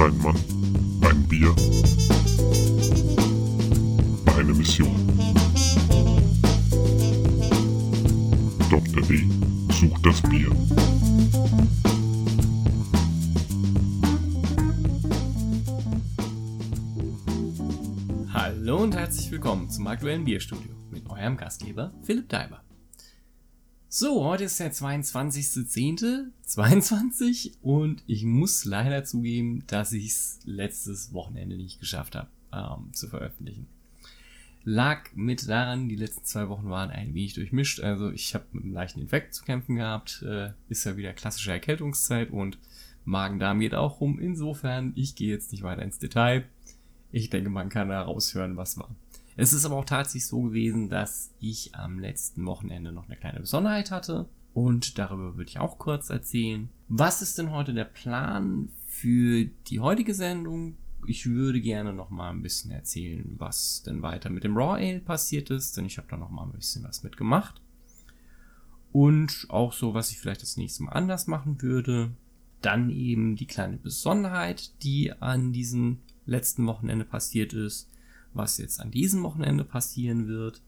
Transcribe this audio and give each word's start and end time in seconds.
Ein 0.00 0.16
Mann, 0.22 0.34
ein 1.02 1.28
Bier, 1.28 1.54
eine 4.34 4.54
Mission. 4.54 4.88
Dr. 8.70 9.02
D 9.02 9.28
sucht 9.74 10.06
das 10.06 10.22
Bier. 10.22 10.50
Hallo 18.32 18.78
und 18.78 18.96
herzlich 18.96 19.30
willkommen 19.30 19.68
zum 19.68 19.86
aktuellen 19.86 20.24
Bierstudio 20.24 20.72
mit 20.90 21.10
eurem 21.10 21.36
Gastgeber 21.36 21.92
Philipp 22.04 22.30
Daiber. 22.30 22.62
So, 23.92 24.24
heute 24.24 24.44
ist 24.44 24.60
der 24.60 24.72
22.10.22 24.72 27.54
und 27.60 28.04
ich 28.06 28.22
muss 28.22 28.64
leider 28.64 29.02
zugeben, 29.02 29.64
dass 29.66 29.92
ich 29.92 30.06
es 30.06 30.38
letztes 30.44 31.12
Wochenende 31.12 31.56
nicht 31.56 31.80
geschafft 31.80 32.14
habe 32.14 32.28
ähm, 32.52 32.94
zu 32.94 33.08
veröffentlichen. 33.08 33.66
Lag 34.62 35.10
mit 35.16 35.48
daran, 35.48 35.88
die 35.88 35.96
letzten 35.96 36.24
zwei 36.24 36.48
Wochen 36.48 36.70
waren 36.70 36.90
ein 36.90 37.14
wenig 37.14 37.34
durchmischt. 37.34 37.80
Also 37.80 38.12
ich 38.12 38.32
habe 38.36 38.44
mit 38.52 38.62
einem 38.62 38.74
leichten 38.74 39.00
Infekt 39.00 39.34
zu 39.34 39.42
kämpfen 39.42 39.74
gehabt. 39.74 40.22
Äh, 40.22 40.52
ist 40.68 40.84
ja 40.84 40.96
wieder 40.96 41.12
klassische 41.12 41.50
Erkältungszeit 41.50 42.30
und 42.30 42.58
Magen-Darm 43.04 43.58
geht 43.58 43.74
auch 43.74 44.00
rum. 44.00 44.20
Insofern, 44.20 44.92
ich 44.94 45.16
gehe 45.16 45.30
jetzt 45.30 45.50
nicht 45.50 45.64
weiter 45.64 45.82
ins 45.82 45.98
Detail. 45.98 46.44
Ich 47.10 47.28
denke, 47.28 47.50
man 47.50 47.70
kann 47.70 47.88
da 47.88 48.02
raushören, 48.02 48.56
was 48.56 48.78
war. 48.78 48.94
Es 49.40 49.54
ist 49.54 49.64
aber 49.64 49.76
auch 49.76 49.86
tatsächlich 49.86 50.26
so 50.26 50.42
gewesen, 50.42 50.90
dass 50.90 51.32
ich 51.40 51.74
am 51.74 51.98
letzten 51.98 52.44
Wochenende 52.44 52.92
noch 52.92 53.06
eine 53.06 53.16
kleine 53.16 53.40
Besonderheit 53.40 53.90
hatte 53.90 54.28
und 54.52 54.98
darüber 54.98 55.34
würde 55.34 55.48
ich 55.48 55.58
auch 55.58 55.78
kurz 55.78 56.10
erzählen. 56.10 56.68
Was 56.88 57.22
ist 57.22 57.38
denn 57.38 57.50
heute 57.50 57.72
der 57.72 57.86
Plan 57.86 58.68
für 58.86 59.46
die 59.46 59.80
heutige 59.80 60.12
Sendung? 60.12 60.76
Ich 61.06 61.24
würde 61.24 61.62
gerne 61.62 61.94
noch 61.94 62.10
mal 62.10 62.28
ein 62.28 62.42
bisschen 62.42 62.70
erzählen, 62.70 63.34
was 63.38 63.82
denn 63.82 64.02
weiter 64.02 64.28
mit 64.28 64.44
dem 64.44 64.58
Raw 64.58 64.74
Ale 64.74 65.00
passiert 65.00 65.48
ist, 65.48 65.74
denn 65.74 65.86
ich 65.86 65.96
habe 65.96 66.08
da 66.10 66.18
noch 66.18 66.28
mal 66.28 66.44
ein 66.44 66.52
bisschen 66.52 66.84
was 66.84 67.02
mitgemacht. 67.02 67.62
Und 68.92 69.46
auch 69.48 69.72
so, 69.72 69.94
was 69.94 70.10
ich 70.10 70.18
vielleicht 70.18 70.42
das 70.42 70.58
nächste 70.58 70.82
Mal 70.82 70.92
anders 70.92 71.26
machen 71.26 71.62
würde. 71.62 72.10
Dann 72.60 72.90
eben 72.90 73.36
die 73.36 73.46
kleine 73.46 73.78
Besonderheit, 73.78 74.82
die 74.82 75.14
an 75.14 75.54
diesem 75.54 76.00
letzten 76.26 76.66
Wochenende 76.66 77.06
passiert 77.06 77.54
ist 77.54 77.89
was 78.34 78.58
jetzt 78.58 78.80
an 78.80 78.90
diesem 78.90 79.22
Wochenende 79.22 79.64
passieren 79.64 80.28
wird. 80.28 80.62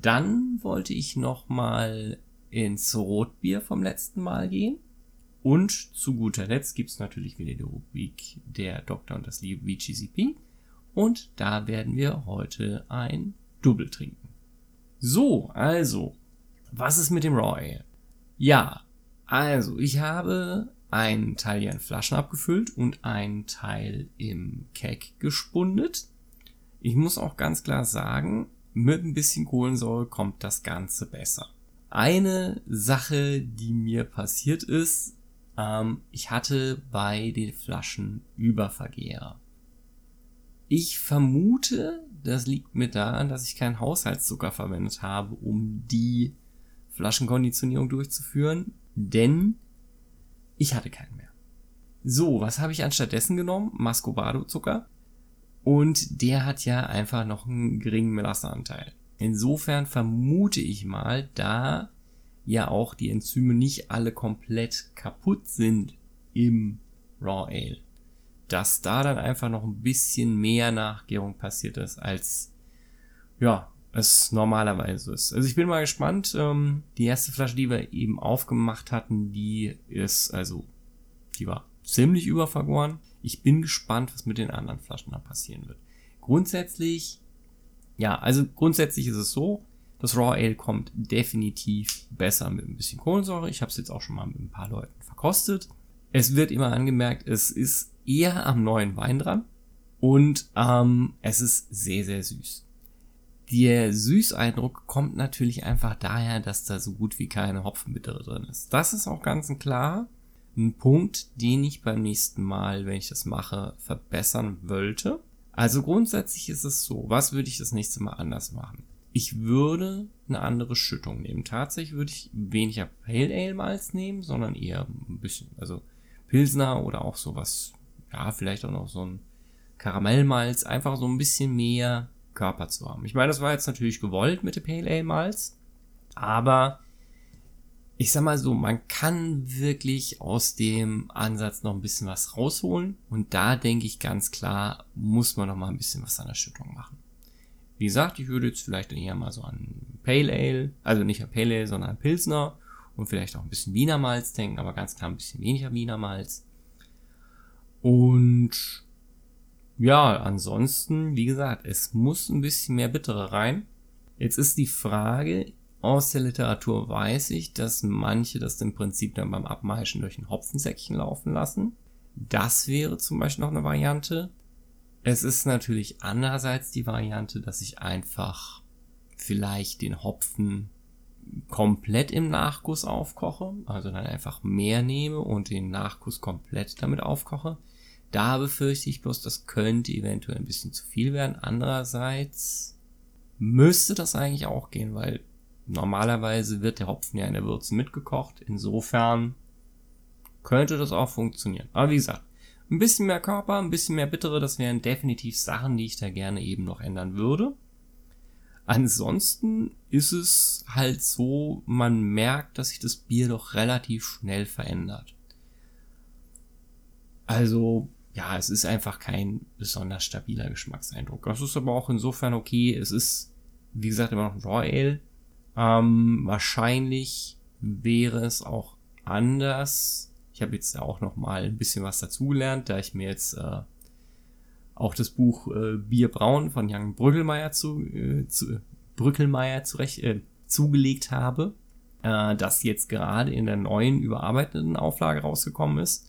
Dann 0.00 0.58
wollte 0.62 0.94
ich 0.94 1.16
nochmal 1.16 2.18
ins 2.50 2.94
Rotbier 2.94 3.60
vom 3.60 3.82
letzten 3.82 4.22
Mal 4.22 4.48
gehen. 4.48 4.78
Und 5.42 5.70
zu 5.70 6.14
guter 6.14 6.46
Letzt 6.46 6.74
gibt's 6.74 6.98
natürlich 6.98 7.38
wieder 7.38 7.54
die 7.54 7.62
Rubrik 7.62 8.40
der 8.44 8.82
Doktor 8.82 9.16
und 9.16 9.26
das 9.26 9.40
liebe 9.40 9.64
VGCP. 9.64 10.36
Und 10.94 11.30
da 11.36 11.66
werden 11.66 11.96
wir 11.96 12.26
heute 12.26 12.84
ein 12.88 13.34
Double 13.62 13.88
trinken. 13.88 14.28
So, 14.98 15.48
also, 15.50 16.16
was 16.72 16.98
ist 16.98 17.10
mit 17.10 17.24
dem 17.24 17.36
Ale? 17.36 17.84
Ja, 18.36 18.82
also, 19.26 19.78
ich 19.78 19.98
habe 20.00 20.72
einen 20.90 21.36
Teil 21.36 21.60
hier 21.60 21.72
in 21.72 21.80
Flaschen 21.80 22.16
abgefüllt 22.16 22.76
und 22.76 23.04
einen 23.04 23.46
Teil 23.46 24.08
im 24.16 24.66
Keg 24.74 25.12
gespundet. 25.20 26.06
Ich 26.80 26.94
muss 26.94 27.18
auch 27.18 27.36
ganz 27.36 27.62
klar 27.62 27.84
sagen, 27.84 28.48
mit 28.72 29.04
ein 29.04 29.14
bisschen 29.14 29.44
Kohlensäure 29.44 30.06
kommt 30.06 30.44
das 30.44 30.62
Ganze 30.62 31.06
besser. 31.06 31.48
Eine 31.90 32.60
Sache, 32.68 33.40
die 33.40 33.72
mir 33.72 34.04
passiert 34.04 34.62
ist, 34.62 35.16
ähm, 35.56 36.02
ich 36.12 36.30
hatte 36.30 36.82
bei 36.92 37.32
den 37.32 37.52
Flaschen 37.52 38.22
Übervergehrer. 38.36 39.40
Ich 40.68 40.98
vermute, 40.98 42.04
das 42.22 42.46
liegt 42.46 42.74
mir 42.74 42.88
daran, 42.88 43.28
dass 43.28 43.48
ich 43.48 43.56
keinen 43.56 43.80
Haushaltszucker 43.80 44.52
verwendet 44.52 45.02
habe, 45.02 45.34
um 45.34 45.82
die 45.90 46.34
Flaschenkonditionierung 46.90 47.88
durchzuführen, 47.88 48.74
denn 48.94 49.56
ich 50.56 50.74
hatte 50.74 50.90
keinen 50.90 51.16
mehr. 51.16 51.28
So, 52.04 52.40
was 52.40 52.58
habe 52.58 52.72
ich 52.72 52.84
anstattdessen 52.84 53.36
genommen? 53.36 53.70
Mascobado 53.74 54.44
Zucker. 54.44 54.88
Und 55.64 56.22
der 56.22 56.46
hat 56.46 56.64
ja 56.64 56.86
einfach 56.86 57.24
noch 57.24 57.46
einen 57.46 57.80
geringen 57.80 58.12
Melasseanteil. 58.12 58.92
Insofern 59.18 59.86
vermute 59.86 60.60
ich 60.60 60.84
mal, 60.84 61.28
da 61.34 61.90
ja 62.46 62.68
auch 62.68 62.94
die 62.94 63.10
Enzyme 63.10 63.52
nicht 63.52 63.90
alle 63.90 64.12
komplett 64.12 64.90
kaputt 64.94 65.48
sind 65.48 65.94
im 66.32 66.78
Raw 67.20 67.52
Ale, 67.52 67.78
dass 68.46 68.80
da 68.80 69.02
dann 69.02 69.18
einfach 69.18 69.48
noch 69.48 69.64
ein 69.64 69.82
bisschen 69.82 70.36
mehr 70.40 70.72
Nachgärung 70.72 71.34
passiert 71.34 71.76
ist, 71.76 71.98
als 71.98 72.52
ja, 73.40 73.70
es 73.92 74.32
normalerweise 74.32 75.12
ist. 75.12 75.32
Also 75.32 75.48
ich 75.48 75.54
bin 75.54 75.68
mal 75.68 75.80
gespannt. 75.80 76.34
Ähm, 76.38 76.82
die 76.96 77.04
erste 77.04 77.32
Flasche, 77.32 77.56
die 77.56 77.70
wir 77.70 77.92
eben 77.92 78.18
aufgemacht 78.18 78.92
hatten, 78.92 79.32
die 79.32 79.76
ist, 79.88 80.30
also, 80.32 80.64
die 81.38 81.46
war 81.46 81.66
ziemlich 81.82 82.26
übervergoren. 82.26 82.98
Ich 83.22 83.42
bin 83.42 83.62
gespannt, 83.62 84.12
was 84.14 84.26
mit 84.26 84.38
den 84.38 84.50
anderen 84.50 84.80
Flaschen 84.80 85.12
da 85.12 85.18
passieren 85.18 85.66
wird. 85.66 85.78
Grundsätzlich, 86.20 87.20
ja, 87.96 88.18
also 88.18 88.44
grundsätzlich 88.44 89.06
ist 89.08 89.16
es 89.16 89.32
so, 89.32 89.64
das 89.98 90.16
Raw 90.16 90.36
Ale 90.36 90.54
kommt 90.54 90.92
definitiv 90.94 92.06
besser 92.10 92.50
mit 92.50 92.68
ein 92.68 92.76
bisschen 92.76 93.00
Kohlensäure. 93.00 93.50
Ich 93.50 93.62
habe 93.62 93.70
es 93.70 93.76
jetzt 93.76 93.90
auch 93.90 94.00
schon 94.00 94.16
mal 94.16 94.26
mit 94.26 94.38
ein 94.38 94.50
paar 94.50 94.68
Leuten 94.68 95.02
verkostet. 95.02 95.68
Es 96.12 96.36
wird 96.36 96.50
immer 96.50 96.72
angemerkt, 96.72 97.26
es 97.26 97.50
ist 97.50 97.92
eher 98.06 98.46
am 98.46 98.62
neuen 98.62 98.96
Wein 98.96 99.18
dran 99.18 99.44
und 100.00 100.48
ähm, 100.54 101.14
es 101.20 101.40
ist 101.40 101.66
sehr, 101.70 102.04
sehr 102.04 102.22
süß. 102.22 102.64
Der 103.50 103.92
Süßeindruck 103.92 104.86
kommt 104.86 105.16
natürlich 105.16 105.64
einfach 105.64 105.94
daher, 105.94 106.40
dass 106.40 106.64
da 106.64 106.80
so 106.80 106.92
gut 106.92 107.18
wie 107.18 107.28
keine 107.28 107.64
Hopfenbittere 107.64 108.22
drin 108.22 108.44
ist. 108.44 108.72
Das 108.72 108.92
ist 108.92 109.08
auch 109.08 109.22
ganz 109.22 109.48
klar 109.58 110.06
ein 110.58 110.74
Punkt, 110.74 111.28
den 111.40 111.64
ich 111.64 111.82
beim 111.82 112.02
nächsten 112.02 112.42
Mal, 112.42 112.84
wenn 112.84 112.96
ich 112.96 113.08
das 113.08 113.24
mache, 113.24 113.74
verbessern 113.78 114.58
wollte. 114.62 115.20
Also 115.52 115.82
grundsätzlich 115.82 116.48
ist 116.50 116.64
es 116.64 116.84
so, 116.84 117.04
was 117.08 117.32
würde 117.32 117.48
ich 117.48 117.58
das 117.58 117.72
nächste 117.72 118.02
Mal 118.02 118.12
anders 118.12 118.52
machen? 118.52 118.82
Ich 119.12 119.40
würde 119.40 120.06
eine 120.28 120.40
andere 120.40 120.76
Schüttung 120.76 121.22
nehmen. 121.22 121.44
Tatsächlich 121.44 121.94
würde 121.94 122.12
ich 122.12 122.30
weniger 122.32 122.86
Pale 123.04 123.34
Ale 123.34 123.54
Malz 123.54 123.94
nehmen, 123.94 124.22
sondern 124.22 124.54
eher 124.54 124.86
ein 125.08 125.18
bisschen, 125.20 125.48
also 125.56 125.82
Pilsner 126.28 126.84
oder 126.84 127.04
auch 127.04 127.16
sowas, 127.16 127.72
ja, 128.12 128.30
vielleicht 128.32 128.64
auch 128.64 128.70
noch 128.70 128.88
so 128.88 129.06
ein 129.06 129.20
Karamellmalz, 129.78 130.64
einfach 130.64 130.96
so 130.96 131.06
ein 131.06 131.18
bisschen 131.18 131.54
mehr 131.54 132.08
Körper 132.34 132.68
zu 132.68 132.88
haben. 132.88 133.04
Ich 133.04 133.14
meine, 133.14 133.28
das 133.28 133.40
war 133.40 133.52
jetzt 133.52 133.66
natürlich 133.66 134.00
gewollt 134.00 134.44
mit 134.44 134.56
dem 134.56 134.64
Pale 134.64 134.90
Ale 134.90 135.04
Malz, 135.04 135.56
aber 136.14 136.80
ich 138.00 138.12
sag 138.12 138.22
mal 138.22 138.38
so, 138.38 138.54
man 138.54 138.86
kann 138.86 139.42
wirklich 139.58 140.20
aus 140.20 140.54
dem 140.54 141.10
Ansatz 141.10 141.64
noch 141.64 141.74
ein 141.74 141.80
bisschen 141.80 142.06
was 142.06 142.36
rausholen. 142.36 142.96
Und 143.10 143.34
da 143.34 143.56
denke 143.56 143.86
ich 143.86 143.98
ganz 143.98 144.30
klar, 144.30 144.84
muss 144.94 145.36
man 145.36 145.48
noch 145.48 145.56
mal 145.56 145.68
ein 145.68 145.78
bisschen 145.78 146.04
was 146.04 146.20
an 146.20 146.28
der 146.28 146.34
Schüttung 146.34 146.72
machen. 146.74 146.96
Wie 147.76 147.86
gesagt, 147.86 148.20
ich 148.20 148.28
würde 148.28 148.46
jetzt 148.46 148.62
vielleicht 148.62 148.92
eher 148.92 149.16
mal 149.16 149.32
so 149.32 149.42
an 149.42 149.98
Pale 150.04 150.32
Ale, 150.32 150.72
also 150.84 151.02
nicht 151.02 151.22
an 151.22 151.30
Pale 151.30 151.56
Ale, 151.56 151.66
sondern 151.66 151.90
an 151.90 151.96
Pilsner 151.96 152.56
und 152.96 153.08
vielleicht 153.08 153.36
auch 153.36 153.42
ein 153.42 153.48
bisschen 153.48 153.74
Wiener 153.74 153.98
Malz 153.98 154.32
denken, 154.32 154.60
aber 154.60 154.74
ganz 154.74 154.94
klar 154.94 155.10
ein 155.10 155.16
bisschen 155.16 155.40
weniger 155.40 155.72
Wiener 155.72 155.98
Malz. 155.98 156.44
Und 157.82 158.84
ja, 159.76 160.18
ansonsten, 160.22 161.16
wie 161.16 161.26
gesagt, 161.26 161.66
es 161.66 161.94
muss 161.94 162.28
ein 162.28 162.42
bisschen 162.42 162.76
mehr 162.76 162.88
Bittere 162.88 163.32
rein. 163.32 163.66
Jetzt 164.18 164.38
ist 164.38 164.56
die 164.56 164.66
Frage, 164.66 165.52
aus 165.88 166.12
der 166.12 166.20
Literatur 166.20 166.88
weiß 166.88 167.30
ich, 167.30 167.54
dass 167.54 167.82
manche 167.82 168.38
das 168.38 168.60
im 168.60 168.74
Prinzip 168.74 169.14
dann 169.14 169.30
beim 169.30 169.46
Abmeischen 169.46 170.02
durch 170.02 170.18
ein 170.18 170.28
Hopfensäckchen 170.28 170.96
laufen 170.96 171.32
lassen. 171.32 171.76
Das 172.14 172.68
wäre 172.68 172.98
zum 172.98 173.18
Beispiel 173.18 173.44
noch 173.44 173.50
eine 173.50 173.64
Variante. 173.64 174.30
Es 175.02 175.22
ist 175.22 175.46
natürlich 175.46 176.02
andererseits 176.02 176.70
die 176.72 176.86
Variante, 176.86 177.40
dass 177.40 177.62
ich 177.62 177.78
einfach 177.78 178.62
vielleicht 179.16 179.80
den 179.80 180.02
Hopfen 180.02 180.68
komplett 181.48 182.10
im 182.10 182.28
Nachguss 182.28 182.84
aufkoche, 182.84 183.54
also 183.64 183.90
dann 183.90 184.06
einfach 184.06 184.42
mehr 184.42 184.82
nehme 184.82 185.20
und 185.20 185.48
den 185.48 185.70
Nachguss 185.70 186.20
komplett 186.20 186.82
damit 186.82 187.00
aufkoche. 187.00 187.56
Da 188.10 188.36
befürchte 188.36 188.90
ich 188.90 189.00
bloß, 189.00 189.22
das 189.22 189.46
könnte 189.46 189.92
eventuell 189.92 190.36
ein 190.36 190.44
bisschen 190.44 190.72
zu 190.72 190.84
viel 190.86 191.14
werden. 191.14 191.36
Andererseits 191.36 192.78
müsste 193.38 193.94
das 193.94 194.14
eigentlich 194.14 194.46
auch 194.46 194.70
gehen, 194.70 194.94
weil 194.94 195.20
Normalerweise 195.68 196.62
wird 196.62 196.78
der 196.78 196.86
Hopfen 196.86 197.18
ja 197.18 197.26
in 197.26 197.34
der 197.34 197.44
Würze 197.44 197.74
mitgekocht. 197.74 198.40
Insofern 198.40 199.34
könnte 200.42 200.78
das 200.78 200.92
auch 200.92 201.10
funktionieren. 201.10 201.68
Aber 201.74 201.90
wie 201.90 201.96
gesagt, 201.96 202.22
ein 202.70 202.78
bisschen 202.78 203.06
mehr 203.06 203.20
Körper, 203.20 203.58
ein 203.58 203.70
bisschen 203.70 203.94
mehr 203.94 204.06
Bittere, 204.06 204.40
das 204.40 204.58
wären 204.58 204.80
definitiv 204.80 205.38
Sachen, 205.38 205.76
die 205.76 205.84
ich 205.84 205.96
da 205.96 206.08
gerne 206.08 206.42
eben 206.42 206.64
noch 206.64 206.80
ändern 206.80 207.16
würde. 207.16 207.54
Ansonsten 208.64 209.74
ist 209.90 210.12
es 210.12 210.64
halt 210.68 211.02
so, 211.02 211.62
man 211.66 212.02
merkt, 212.02 212.58
dass 212.58 212.68
sich 212.68 212.78
das 212.78 212.96
Bier 212.96 213.28
doch 213.28 213.54
relativ 213.54 214.04
schnell 214.04 214.46
verändert. 214.46 215.14
Also, 217.26 217.88
ja, 218.14 218.36
es 218.38 218.48
ist 218.48 218.64
einfach 218.64 218.98
kein 218.98 219.46
besonders 219.58 220.04
stabiler 220.04 220.48
Geschmackseindruck. 220.48 221.24
Das 221.24 221.42
ist 221.42 221.56
aber 221.58 221.72
auch 221.72 221.90
insofern 221.90 222.32
okay. 222.32 222.74
Es 222.74 222.90
ist, 222.90 223.32
wie 223.74 223.88
gesagt, 223.88 224.12
immer 224.12 224.30
noch 224.30 224.44
Raw 224.44 224.66
Ale. 224.66 225.00
Ähm, 225.58 226.22
wahrscheinlich 226.24 227.36
wäre 227.60 228.24
es 228.24 228.42
auch 228.42 228.76
anders. 229.04 230.14
Ich 230.32 230.40
habe 230.40 230.54
jetzt 230.54 230.78
auch 230.78 231.00
noch 231.00 231.16
mal 231.16 231.42
ein 231.42 231.58
bisschen 231.58 231.82
was 231.82 231.98
dazugelernt, 231.98 232.68
da 232.68 232.78
ich 232.78 232.94
mir 232.94 233.08
jetzt 233.08 233.34
äh, 233.34 233.62
auch 234.76 234.94
das 234.94 235.10
Buch 235.10 235.48
äh, 235.48 235.78
Bier 235.78 236.12
Braun 236.12 236.50
von 236.50 236.68
Jan 236.68 236.94
Brückelmeier 236.94 237.50
zu, 237.50 237.80
äh, 237.80 238.28
zu 238.28 238.60
Brückelmeier 238.94 239.64
zurecht, 239.64 239.98
äh, 240.04 240.20
zugelegt 240.46 241.10
habe, 241.10 241.54
äh, 242.02 242.36
das 242.36 242.62
jetzt 242.62 242.88
gerade 242.88 243.32
in 243.32 243.46
der 243.46 243.56
neuen 243.56 244.00
überarbeiteten 244.00 244.76
Auflage 244.76 245.22
rausgekommen 245.22 245.78
ist. 245.78 246.08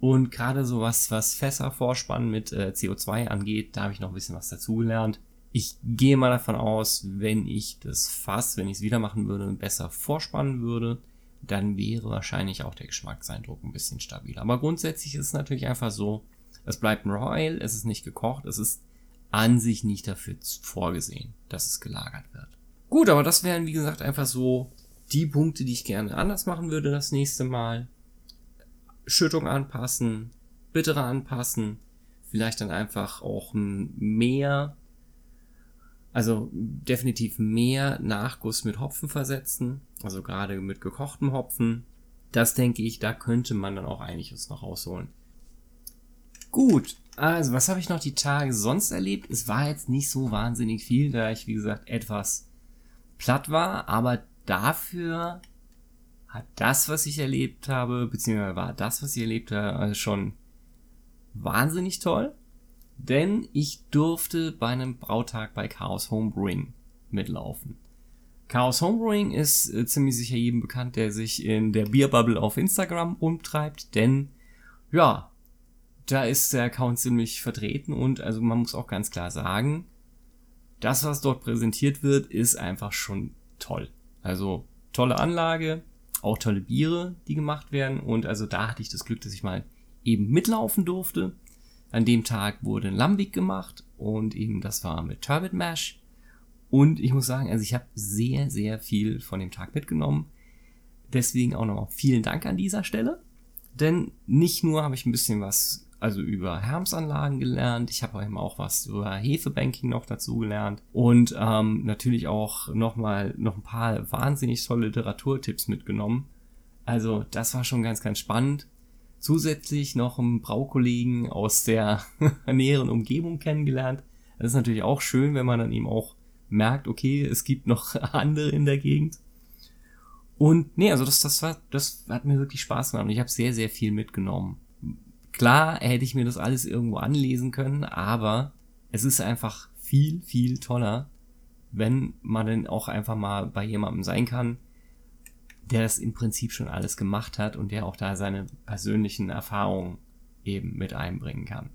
Und 0.00 0.32
gerade 0.32 0.64
so 0.64 0.80
was, 0.80 1.12
was 1.12 1.34
Fässervorspann 1.34 2.28
mit 2.28 2.52
äh, 2.52 2.72
CO2 2.74 3.28
angeht, 3.28 3.76
da 3.76 3.84
habe 3.84 3.92
ich 3.92 4.00
noch 4.00 4.08
ein 4.08 4.14
bisschen 4.14 4.34
was 4.34 4.48
dazugelernt. 4.48 5.20
Ich 5.56 5.76
gehe 5.84 6.16
mal 6.16 6.30
davon 6.30 6.56
aus, 6.56 7.06
wenn 7.08 7.46
ich 7.46 7.78
das 7.78 8.08
Fass, 8.08 8.56
wenn 8.56 8.66
ich 8.66 8.78
es 8.78 8.82
wieder 8.82 8.98
machen 8.98 9.28
würde, 9.28 9.52
besser 9.52 9.88
vorspannen 9.88 10.62
würde, 10.62 11.00
dann 11.42 11.76
wäre 11.76 12.10
wahrscheinlich 12.10 12.64
auch 12.64 12.74
der 12.74 12.88
Geschmackseindruck 12.88 13.62
ein 13.62 13.70
bisschen 13.70 14.00
stabiler. 14.00 14.42
Aber 14.42 14.58
grundsätzlich 14.58 15.14
ist 15.14 15.26
es 15.26 15.32
natürlich 15.32 15.68
einfach 15.68 15.92
so, 15.92 16.24
es 16.64 16.80
bleibt 16.80 17.06
ein 17.06 17.12
Raw 17.12 17.32
Ale, 17.32 17.60
es 17.60 17.72
ist 17.76 17.84
nicht 17.84 18.04
gekocht, 18.04 18.46
es 18.46 18.58
ist 18.58 18.82
an 19.30 19.60
sich 19.60 19.84
nicht 19.84 20.08
dafür 20.08 20.34
vorgesehen, 20.60 21.34
dass 21.48 21.66
es 21.66 21.80
gelagert 21.80 22.24
wird. 22.32 22.48
Gut, 22.90 23.08
aber 23.08 23.22
das 23.22 23.44
wären 23.44 23.66
wie 23.66 23.72
gesagt 23.72 24.02
einfach 24.02 24.26
so 24.26 24.72
die 25.12 25.26
Punkte, 25.26 25.64
die 25.64 25.74
ich 25.74 25.84
gerne 25.84 26.16
anders 26.16 26.46
machen 26.46 26.72
würde 26.72 26.90
das 26.90 27.12
nächste 27.12 27.44
Mal. 27.44 27.86
Schüttung 29.06 29.46
anpassen, 29.46 30.32
bittere 30.72 31.04
anpassen, 31.04 31.78
vielleicht 32.28 32.60
dann 32.60 32.72
einfach 32.72 33.22
auch 33.22 33.52
mehr, 33.54 34.76
also 36.14 36.48
definitiv 36.52 37.40
mehr 37.40 37.98
Nachguss 38.00 38.64
mit 38.64 38.78
Hopfen 38.78 39.08
versetzen, 39.08 39.80
also 40.02 40.22
gerade 40.22 40.60
mit 40.60 40.80
gekochtem 40.80 41.32
Hopfen. 41.32 41.84
Das 42.30 42.54
denke 42.54 42.82
ich, 42.82 43.00
da 43.00 43.12
könnte 43.12 43.52
man 43.54 43.74
dann 43.74 43.84
auch 43.84 44.00
einiges 44.00 44.48
noch 44.48 44.62
rausholen. 44.62 45.08
Gut, 46.52 46.96
also 47.16 47.52
was 47.52 47.68
habe 47.68 47.80
ich 47.80 47.88
noch 47.88 47.98
die 47.98 48.14
Tage 48.14 48.54
sonst 48.54 48.92
erlebt? 48.92 49.28
Es 49.28 49.48
war 49.48 49.68
jetzt 49.68 49.88
nicht 49.88 50.08
so 50.08 50.30
wahnsinnig 50.30 50.84
viel, 50.84 51.10
da 51.10 51.32
ich 51.32 51.48
wie 51.48 51.54
gesagt 51.54 51.88
etwas 51.88 52.48
platt 53.18 53.50
war, 53.50 53.88
aber 53.88 54.22
dafür 54.46 55.42
hat 56.28 56.46
das, 56.54 56.88
was 56.88 57.06
ich 57.06 57.18
erlebt 57.18 57.68
habe, 57.68 58.06
beziehungsweise 58.06 58.54
war 58.54 58.72
das, 58.72 59.02
was 59.02 59.16
ich 59.16 59.22
erlebt 59.22 59.50
habe, 59.50 59.96
schon 59.96 60.34
wahnsinnig 61.32 61.98
toll. 61.98 62.36
Denn 63.08 63.48
ich 63.52 63.80
durfte 63.90 64.52
bei 64.52 64.68
einem 64.68 64.96
Brautag 64.96 65.52
bei 65.52 65.68
Chaos 65.68 66.10
Homebrewing 66.10 66.72
mitlaufen. 67.10 67.76
Chaos 68.48 68.80
Homebrewing 68.80 69.32
ist 69.32 69.68
äh, 69.74 69.84
ziemlich 69.84 70.16
sicher 70.16 70.36
jedem 70.36 70.62
bekannt, 70.62 70.96
der 70.96 71.12
sich 71.12 71.44
in 71.44 71.74
der 71.74 71.84
Bierbubble 71.84 72.40
auf 72.40 72.56
Instagram 72.56 73.16
umtreibt, 73.16 73.94
denn 73.94 74.30
ja, 74.90 75.30
da 76.06 76.24
ist 76.24 76.54
der 76.54 76.64
Account 76.64 76.98
ziemlich 76.98 77.42
vertreten 77.42 77.92
und 77.92 78.22
also 78.22 78.40
man 78.40 78.58
muss 78.58 78.74
auch 78.74 78.86
ganz 78.86 79.10
klar 79.10 79.30
sagen, 79.30 79.86
das, 80.80 81.04
was 81.04 81.20
dort 81.20 81.42
präsentiert 81.42 82.02
wird, 82.02 82.26
ist 82.28 82.56
einfach 82.56 82.92
schon 82.92 83.34
toll. 83.58 83.90
Also 84.22 84.66
tolle 84.92 85.18
Anlage, 85.18 85.82
auch 86.22 86.38
tolle 86.38 86.60
Biere, 86.60 87.16
die 87.28 87.34
gemacht 87.34 87.70
werden 87.70 88.00
und 88.00 88.24
also 88.24 88.46
da 88.46 88.68
hatte 88.68 88.80
ich 88.80 88.88
das 88.88 89.04
Glück, 89.04 89.20
dass 89.20 89.34
ich 89.34 89.42
mal 89.42 89.64
eben 90.04 90.30
mitlaufen 90.30 90.84
durfte. 90.84 91.34
An 91.94 92.04
dem 92.04 92.24
Tag 92.24 92.58
wurde 92.64 92.88
ein 92.88 92.96
Lambic 92.96 93.32
gemacht 93.32 93.84
und 93.98 94.34
eben 94.34 94.60
das 94.60 94.82
war 94.82 95.00
mit 95.04 95.22
Turbot 95.22 95.52
Mash. 95.52 96.00
Und 96.68 96.98
ich 96.98 97.12
muss 97.12 97.26
sagen, 97.26 97.48
also 97.50 97.62
ich 97.62 97.72
habe 97.72 97.84
sehr, 97.94 98.50
sehr 98.50 98.80
viel 98.80 99.20
von 99.20 99.38
dem 99.38 99.52
Tag 99.52 99.76
mitgenommen. 99.76 100.26
Deswegen 101.12 101.54
auch 101.54 101.64
nochmal 101.64 101.86
vielen 101.90 102.24
Dank 102.24 102.46
an 102.46 102.56
dieser 102.56 102.82
Stelle. 102.82 103.22
Denn 103.74 104.10
nicht 104.26 104.64
nur 104.64 104.82
habe 104.82 104.96
ich 104.96 105.06
ein 105.06 105.12
bisschen 105.12 105.40
was 105.40 105.88
also 106.00 106.20
über 106.20 106.60
Hermsanlagen 106.62 107.38
gelernt. 107.38 107.90
Ich 107.90 108.02
habe 108.02 108.24
eben 108.24 108.38
auch 108.38 108.58
was 108.58 108.86
über 108.86 109.14
Hefebanking 109.14 109.88
noch 109.88 110.04
dazu 110.04 110.38
gelernt 110.38 110.82
und 110.92 111.32
ähm, 111.38 111.84
natürlich 111.84 112.26
auch 112.26 112.74
nochmal 112.74 113.34
noch 113.38 113.56
ein 113.56 113.62
paar 113.62 114.10
wahnsinnig 114.10 114.66
tolle 114.66 114.88
Literaturtipps 114.88 115.68
mitgenommen. 115.68 116.26
Also 116.86 117.24
das 117.30 117.54
war 117.54 117.62
schon 117.62 117.84
ganz, 117.84 118.02
ganz 118.02 118.18
spannend. 118.18 118.66
Zusätzlich 119.24 119.96
noch 119.96 120.18
einen 120.18 120.42
Braukollegen 120.42 121.30
aus 121.32 121.64
der 121.64 122.04
näheren 122.46 122.90
Umgebung 122.90 123.38
kennengelernt. 123.38 124.02
Das 124.38 124.48
ist 124.48 124.54
natürlich 124.54 124.82
auch 124.82 125.00
schön, 125.00 125.34
wenn 125.34 125.46
man 125.46 125.58
dann 125.58 125.72
eben 125.72 125.86
auch 125.86 126.14
merkt, 126.50 126.88
okay, 126.88 127.22
es 127.24 127.42
gibt 127.44 127.66
noch 127.66 127.94
andere 128.12 128.50
in 128.50 128.66
der 128.66 128.76
Gegend. 128.76 129.18
Und 130.36 130.76
nee, 130.76 130.90
also 130.92 131.06
das, 131.06 131.20
das 131.20 131.42
war, 131.42 131.56
das 131.70 132.04
hat 132.10 132.26
mir 132.26 132.38
wirklich 132.38 132.60
Spaß 132.60 132.90
gemacht 132.90 133.06
und 133.06 133.12
ich 133.12 133.18
habe 133.18 133.30
sehr, 133.30 133.54
sehr 133.54 133.70
viel 133.70 133.92
mitgenommen. 133.92 134.58
Klar 135.32 135.80
hätte 135.80 136.04
ich 136.04 136.14
mir 136.14 136.26
das 136.26 136.36
alles 136.36 136.66
irgendwo 136.66 136.98
anlesen 136.98 137.50
können, 137.50 137.82
aber 137.82 138.52
es 138.92 139.04
ist 139.04 139.22
einfach 139.22 139.70
viel, 139.78 140.20
viel 140.20 140.58
toller, 140.58 141.08
wenn 141.72 142.12
man 142.20 142.46
dann 142.46 142.66
auch 142.66 142.88
einfach 142.88 143.16
mal 143.16 143.46
bei 143.46 143.64
jemandem 143.64 144.02
sein 144.02 144.26
kann, 144.26 144.58
der 145.70 145.82
das 145.82 145.98
im 145.98 146.12
Prinzip 146.12 146.52
schon 146.52 146.68
alles 146.68 146.96
gemacht 146.96 147.38
hat 147.38 147.56
und 147.56 147.72
der 147.72 147.86
auch 147.86 147.96
da 147.96 148.16
seine 148.16 148.46
persönlichen 148.66 149.30
Erfahrungen 149.30 149.98
eben 150.44 150.76
mit 150.76 150.92
einbringen 150.92 151.44
kann. 151.44 151.70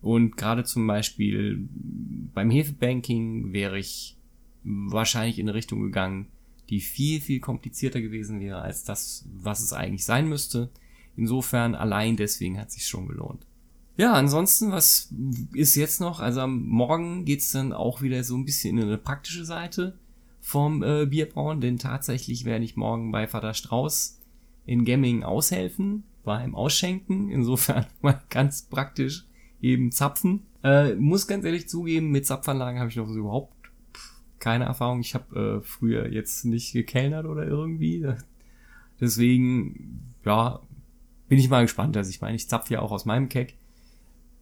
Und 0.00 0.36
gerade 0.36 0.64
zum 0.64 0.86
Beispiel 0.86 1.68
beim 2.34 2.50
Hefebanking 2.50 3.52
wäre 3.52 3.78
ich 3.78 4.16
wahrscheinlich 4.64 5.38
in 5.38 5.48
eine 5.48 5.54
Richtung 5.54 5.80
gegangen, 5.80 6.26
die 6.70 6.80
viel, 6.80 7.20
viel 7.20 7.40
komplizierter 7.40 8.00
gewesen 8.00 8.40
wäre 8.40 8.60
als 8.60 8.84
das, 8.84 9.26
was 9.32 9.60
es 9.60 9.72
eigentlich 9.72 10.04
sein 10.04 10.28
müsste. 10.28 10.70
Insofern 11.16 11.74
allein 11.74 12.16
deswegen 12.16 12.58
hat 12.58 12.72
sich 12.72 12.86
schon 12.86 13.06
gelohnt. 13.06 13.46
Ja, 13.96 14.14
ansonsten, 14.14 14.72
was 14.72 15.12
ist 15.52 15.74
jetzt 15.74 16.00
noch? 16.00 16.20
Also 16.20 16.40
am 16.40 16.66
Morgen 16.66 17.24
geht's 17.24 17.52
dann 17.52 17.72
auch 17.72 18.00
wieder 18.00 18.24
so 18.24 18.36
ein 18.36 18.44
bisschen 18.44 18.78
in 18.78 18.84
eine 18.84 18.98
praktische 18.98 19.44
Seite 19.44 19.98
vom 20.42 20.82
äh, 20.82 21.06
Bierbrauen, 21.06 21.60
denn 21.60 21.78
tatsächlich 21.78 22.44
werde 22.44 22.64
ich 22.64 22.76
morgen 22.76 23.12
bei 23.12 23.28
Vater 23.28 23.54
Strauß 23.54 24.20
in 24.66 24.84
Gemming 24.84 25.22
aushelfen 25.22 26.02
beim 26.24 26.54
Ausschenken. 26.54 27.30
Insofern 27.30 27.86
mal 28.02 28.20
ganz 28.28 28.62
praktisch 28.62 29.24
eben 29.62 29.92
zapfen. 29.92 30.42
Äh, 30.64 30.96
muss 30.96 31.28
ganz 31.28 31.44
ehrlich 31.44 31.68
zugeben, 31.68 32.10
mit 32.10 32.26
Zapfanlagen 32.26 32.80
habe 32.80 32.90
ich 32.90 32.96
noch 32.96 33.08
so 33.08 33.18
überhaupt 33.18 33.54
keine 34.40 34.64
Erfahrung. 34.64 35.00
Ich 35.00 35.14
habe 35.14 35.60
äh, 35.62 35.64
früher 35.64 36.12
jetzt 36.12 36.44
nicht 36.44 36.72
gekellnert 36.72 37.26
oder 37.26 37.46
irgendwie. 37.46 38.06
Deswegen, 39.00 40.12
ja, 40.24 40.60
bin 41.28 41.38
ich 41.38 41.48
mal 41.48 41.62
gespannt. 41.62 41.96
Also 41.96 42.10
ich 42.10 42.20
meine, 42.20 42.34
ich 42.34 42.48
zapfe 42.48 42.74
ja 42.74 42.80
auch 42.80 42.90
aus 42.90 43.04
meinem 43.04 43.28
Keck 43.28 43.54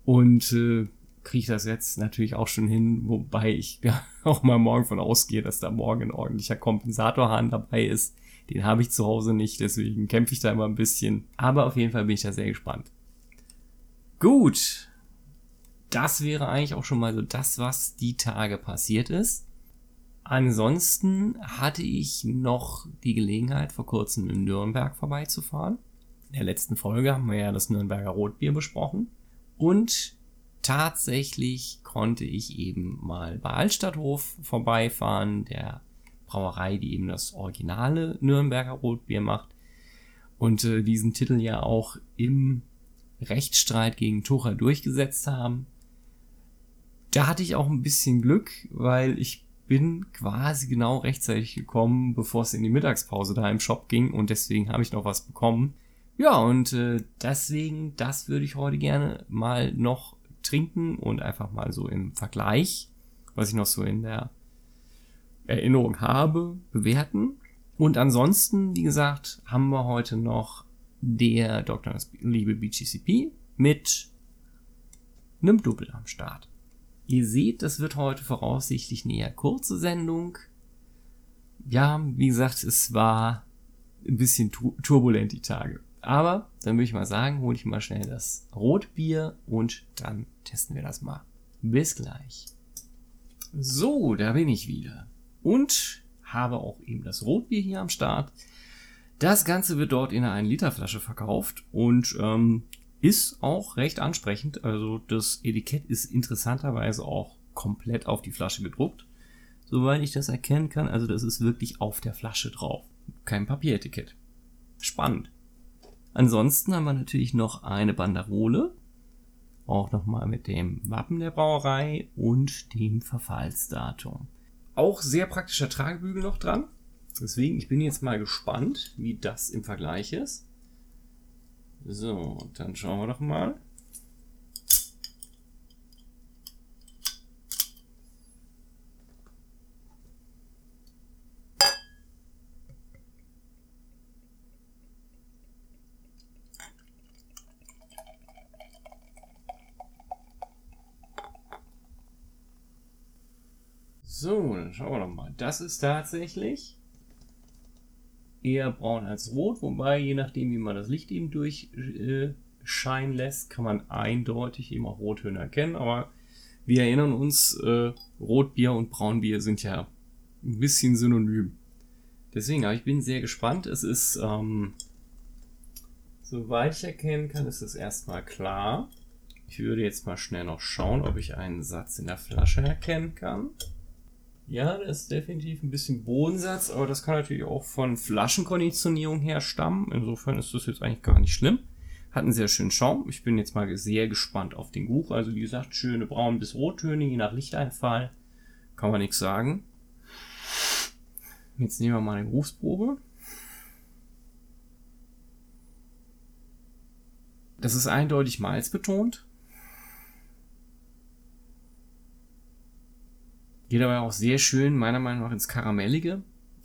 und 0.07 0.51
äh, 0.53 0.89
kriege 1.23 1.47
das 1.47 1.65
jetzt 1.65 1.99
natürlich 1.99 2.35
auch 2.35 2.49
schon 2.49 2.69
hin, 2.69 3.03
wobei 3.07 3.53
ich 3.53 3.81
ja 3.85 4.03
auch 4.25 4.43
mal 4.43 4.59
morgen 4.59 4.85
von 4.85 5.01
ausgehe, 5.01 5.43
dass 5.43 5.61
da 5.61 5.71
morgen 5.71 6.03
ein 6.03 6.13
ordentlicher 6.13 6.57
Kompensatorhahn 6.57 7.51
dabei 7.51 7.85
ist. 7.85 8.17
Den 8.51 8.65
habe 8.65 8.83
ich 8.83 8.91
zu 8.91 9.05
Hause 9.05 9.33
nicht, 9.33 9.61
deswegen 9.61 10.09
kämpfe 10.09 10.35
ich 10.35 10.41
da 10.41 10.51
immer 10.51 10.65
ein 10.65 10.75
bisschen. 10.75 11.27
Aber 11.37 11.67
auf 11.67 11.77
jeden 11.77 11.93
Fall 11.93 12.05
bin 12.05 12.15
ich 12.15 12.23
da 12.23 12.33
sehr 12.33 12.47
gespannt. 12.47 12.91
Gut. 14.19 14.89
Das 15.89 16.23
wäre 16.23 16.49
eigentlich 16.49 16.75
auch 16.75 16.85
schon 16.85 17.01
mal 17.01 17.15
so 17.15 17.23
das, 17.23 17.59
was 17.59 17.97
die 17.97 18.17
Tage 18.17 18.59
passiert 18.59 19.11
ist. 19.11 19.47
Ansonsten 20.23 21.37
hatte 21.41 21.83
ich 21.83 22.23
noch 22.25 22.87
die 23.03 23.15
Gelegenheit, 23.15 23.73
vor 23.73 23.87
kurzem 23.87 24.31
in 24.31 24.45
Nürnberg 24.45 24.95
vorbeizufahren. 24.95 25.79
In 26.29 26.35
der 26.35 26.45
letzten 26.45 26.77
Folge 26.77 27.15
haben 27.15 27.29
wir 27.29 27.39
ja 27.39 27.51
das 27.51 27.71
Nürnberger 27.71 28.11
Rotbier 28.11 28.53
besprochen. 28.53 29.09
Und 29.57 30.17
tatsächlich 30.63 31.81
konnte 31.83 32.25
ich 32.25 32.59
eben 32.59 32.99
mal 33.03 33.39
bei 33.39 33.51
Altstadthof 33.51 34.37
vorbeifahren, 34.43 35.45
der 35.45 35.81
Brauerei, 36.27 36.77
die 36.77 36.95
eben 36.95 37.09
das 37.09 37.35
originale 37.35 38.17
Nürnberger 38.21 38.73
Rotbier 38.73 39.21
macht 39.21 39.55
und 40.39 40.65
äh, 40.65 40.83
diesen 40.83 41.13
Titel 41.13 41.41
ja 41.41 41.63
auch 41.63 41.97
im 42.17 42.63
Rechtsstreit 43.21 43.97
gegen 43.97 44.23
Tucher 44.23 44.55
durchgesetzt 44.55 45.27
haben. 45.27 45.67
Da 47.11 47.27
hatte 47.27 47.43
ich 47.43 47.57
auch 47.57 47.69
ein 47.69 47.83
bisschen 47.83 48.23
Glück, 48.23 48.51
weil 48.71 49.19
ich 49.19 49.45
bin 49.67 50.13
quasi 50.13 50.69
genau 50.69 50.99
rechtzeitig 50.99 51.55
gekommen, 51.55 52.15
bevor 52.15 52.43
es 52.43 52.55
in 52.55 52.63
die 52.63 52.71
Mittagspause 52.71 53.35
da 53.35 53.49
im 53.51 53.61
Shop 53.61 53.89
ging 53.89 54.13
und 54.13 54.31
deswegen 54.31 54.71
habe 54.71 54.83
ich 54.83 54.93
noch 54.93 55.05
was 55.05 55.23
bekommen. 55.23 55.75
Ja, 56.17 56.39
und 56.39 56.73
äh, 56.73 57.03
deswegen, 57.23 57.95
das 57.97 58.29
würde 58.29 58.45
ich 58.45 58.57
heute 58.57 58.79
gerne 58.79 59.25
mal 59.29 59.73
noch 59.73 60.17
trinken 60.43 60.97
und 60.97 61.23
einfach 61.23 61.53
mal 61.53 61.73
so 61.73 61.89
im 61.89 62.13
Vergleich, 62.13 62.89
was 63.35 63.51
ich 63.51 63.55
noch 63.55 63.67
so 63.67 63.83
in 63.83 64.03
der 64.03 64.31
Erinnerung 65.47 66.01
habe, 66.01 66.59
bewerten. 66.73 67.39
Und 67.77 67.97
ansonsten, 67.97 68.77
wie 68.77 68.83
gesagt, 68.83 69.43
haben 69.47 69.71
wir 69.71 69.85
heute 69.85 70.17
noch 70.17 70.65
der 71.01 71.63
Dr. 71.63 71.97
Liebe 72.21 72.55
BGCP 72.55 73.33
mit 73.57 74.09
einem 75.43 75.63
Double 75.63 75.91
am 75.93 76.07
Start. 76.07 76.49
Ihr 77.07 77.27
seht, 77.27 77.63
das 77.63 77.81
wird 77.81 77.97
heute 77.97 78.23
voraussichtlich 78.23 79.05
eine 79.05 79.17
eher 79.17 79.33
kurze 79.33 79.79
Sendung. 79.79 80.39
Ja, 81.69 82.01
wie 82.17 82.29
gesagt, 82.29 82.63
es 82.63 82.93
war 82.93 83.45
ein 84.07 84.17
bisschen 84.17 84.53
turbulent 84.83 85.33
die 85.33 85.41
Tage. 85.41 85.81
Aber 86.03 86.51
dann 86.63 86.77
würde 86.77 86.85
ich 86.85 86.93
mal 86.93 87.07
sagen, 87.07 87.41
hole 87.41 87.57
ich 87.57 87.67
mal 87.67 87.81
schnell 87.81 88.07
das 88.07 88.49
Rotbier 88.55 89.37
und 89.47 89.87
dann 89.97 90.27
testen 90.45 90.75
wir 90.75 90.83
das 90.83 91.03
mal. 91.03 91.25
Bis 91.63 91.95
gleich. 91.95 92.47
So, 93.53 94.15
da 94.15 94.33
bin 94.33 94.49
ich 94.49 94.69
wieder. 94.69 95.07
Und 95.43 96.03
habe 96.23 96.59
auch 96.59 96.81
eben 96.81 97.03
das 97.03 97.25
Rotbier 97.25 97.61
hier 97.61 97.81
am 97.81 97.89
Start. 97.89 98.33
Das 99.19 99.45
Ganze 99.45 99.77
wird 99.77 99.93
dort 99.93 100.13
in 100.13 100.25
einer 100.25 100.33
1 100.33 100.49
Liter 100.49 100.73
Flasche 100.73 101.01
verkauft 101.01 101.65
und 101.73 102.17
ähm, 102.19 102.63
ist 103.01 103.43
auch 103.43 103.77
recht 103.77 104.01
ansprechend. 104.01 104.65
Also 104.65 104.99
das 104.99 105.41
Etikett 105.43 105.87
ist 105.87 106.07
interessanterweise 106.07 107.05
auch 107.05 107.37
komplett 107.53 108.07
auf 108.07 108.23
die 108.23 108.33
Flasche 108.33 108.63
gedruckt. 108.63 109.07
Soweit 109.67 110.03
ich 110.03 110.13
das 110.13 110.29
erkennen 110.29 110.69
kann. 110.69 110.89
Also 110.89 111.07
das 111.07 111.23
ist 111.23 111.41
wirklich 111.41 111.81
auf 111.81 112.01
der 112.01 112.15
Flasche 112.15 112.51
drauf. 112.51 112.85
Kein 113.25 113.47
Papieretikett. 113.47 114.17
Spannend. 114.79 115.31
Ansonsten 116.13 116.75
haben 116.75 116.85
wir 116.85 116.93
natürlich 116.93 117.35
noch 117.35 117.63
eine 117.63 117.95
Banderole. 117.95 118.75
Auch 119.67 119.93
nochmal 119.93 120.27
mit 120.27 120.47
dem 120.47 120.81
Wappen 120.91 121.21
der 121.21 121.31
Brauerei 121.31 122.09
und 122.17 122.75
dem 122.75 123.01
Verfallsdatum. 123.03 124.27
Auch 124.75 125.01
sehr 125.03 125.27
praktischer 125.27 125.69
Tragebügel 125.69 126.23
noch 126.23 126.39
dran. 126.39 126.65
Deswegen, 127.21 127.59
ich 127.59 127.69
bin 127.69 127.81
jetzt 127.81 128.03
mal 128.03 128.19
gespannt, 128.19 128.95
wie 128.97 129.15
das 129.15 129.51
im 129.51 129.63
Vergleich 129.63 130.13
ist. 130.13 130.47
So, 131.85 132.51
dann 132.55 132.75
schauen 132.77 133.01
wir 133.01 133.07
doch 133.07 133.21
mal. 133.21 133.57
So, 154.21 154.55
dann 154.55 154.75
schauen 154.75 154.93
wir 154.93 154.99
doch 154.99 155.09
mal. 155.09 155.33
Das 155.39 155.63
ist 155.63 155.79
tatsächlich 155.79 156.77
eher 158.43 158.71
braun 158.71 159.07
als 159.07 159.33
rot, 159.33 159.63
wobei 159.63 159.97
je 159.97 160.13
nachdem, 160.13 160.51
wie 160.51 160.59
man 160.59 160.77
das 160.77 160.89
Licht 160.89 161.11
eben 161.11 161.31
durchscheinen 161.31 163.15
äh, 163.15 163.17
lässt, 163.17 163.49
kann 163.49 163.65
man 163.65 163.89
eindeutig 163.89 164.73
eben 164.73 164.85
auch 164.85 164.99
Rottöne 164.99 165.39
erkennen. 165.39 165.75
Aber 165.75 166.11
wir 166.67 166.83
erinnern 166.83 167.15
uns, 167.15 167.59
äh, 167.65 167.95
Rotbier 168.21 168.75
und 168.75 168.91
Braunbier 168.91 169.41
sind 169.41 169.63
ja 169.63 169.89
ein 170.43 170.61
bisschen 170.61 170.97
synonym. 170.97 171.57
Deswegen, 172.35 172.67
aber 172.67 172.75
ich 172.75 172.85
bin 172.85 173.01
sehr 173.01 173.23
gespannt. 173.23 173.65
Es 173.65 173.85
ist, 173.85 174.21
ähm, 174.23 174.75
soweit 176.21 176.77
ich 176.77 176.85
erkennen 176.85 177.29
kann, 177.29 177.47
ist 177.47 177.63
es 177.63 177.75
erstmal 177.75 178.23
klar. 178.23 178.91
Ich 179.49 179.61
würde 179.61 179.81
jetzt 179.81 180.05
mal 180.05 180.19
schnell 180.19 180.45
noch 180.45 180.61
schauen, 180.61 181.01
ob 181.01 181.17
ich 181.17 181.39
einen 181.39 181.63
Satz 181.63 181.99
in 181.99 182.07
der 182.07 182.19
Flasche 182.19 182.61
erkennen 182.61 183.15
kann. 183.15 183.49
Ja, 184.51 184.79
das 184.79 185.03
ist 185.03 185.13
definitiv 185.13 185.63
ein 185.63 185.71
bisschen 185.71 186.03
Bodensatz, 186.03 186.71
aber 186.71 186.89
das 186.89 187.05
kann 187.05 187.15
natürlich 187.15 187.45
auch 187.45 187.63
von 187.63 187.97
Flaschenkonditionierung 187.97 189.21
her 189.21 189.41
stammen. 189.41 189.93
Insofern 189.93 190.41
ist 190.41 190.53
das 190.53 190.67
jetzt 190.67 190.83
eigentlich 190.83 191.03
gar 191.03 191.21
nicht 191.21 191.33
schlimm. 191.33 191.61
Hat 192.11 192.25
einen 192.25 192.33
sehr 192.33 192.49
schönen 192.49 192.73
Schaum. 192.73 193.09
Ich 193.09 193.23
bin 193.23 193.39
jetzt 193.39 193.55
mal 193.55 193.77
sehr 193.77 194.09
gespannt 194.09 194.55
auf 194.55 194.73
den 194.73 194.87
Geruch. 194.87 195.13
Also 195.13 195.37
wie 195.37 195.41
gesagt, 195.41 195.77
schöne 195.77 196.05
Braun- 196.05 196.41
bis 196.41 196.57
Rottöne, 196.57 197.05
je 197.05 197.17
nach 197.17 197.33
Lichteinfall. 197.33 198.11
Kann 198.75 198.91
man 198.91 199.01
nichts 199.01 199.21
sagen. 199.21 199.63
Jetzt 201.57 201.81
nehmen 201.81 201.95
wir 201.95 202.01
mal 202.01 202.19
eine 202.19 202.29
Geruchsprobe. 202.29 202.97
Das 207.61 207.77
ist 207.77 207.87
eindeutig 207.87 208.41
malzbetont. 208.41 209.25
Geht 213.71 213.83
aber 213.83 214.01
auch 214.01 214.11
sehr 214.11 214.39
schön, 214.39 214.77
meiner 214.77 214.99
Meinung 214.99 215.23
nach, 215.23 215.31
ins 215.31 215.47
Karamellige. 215.47 216.23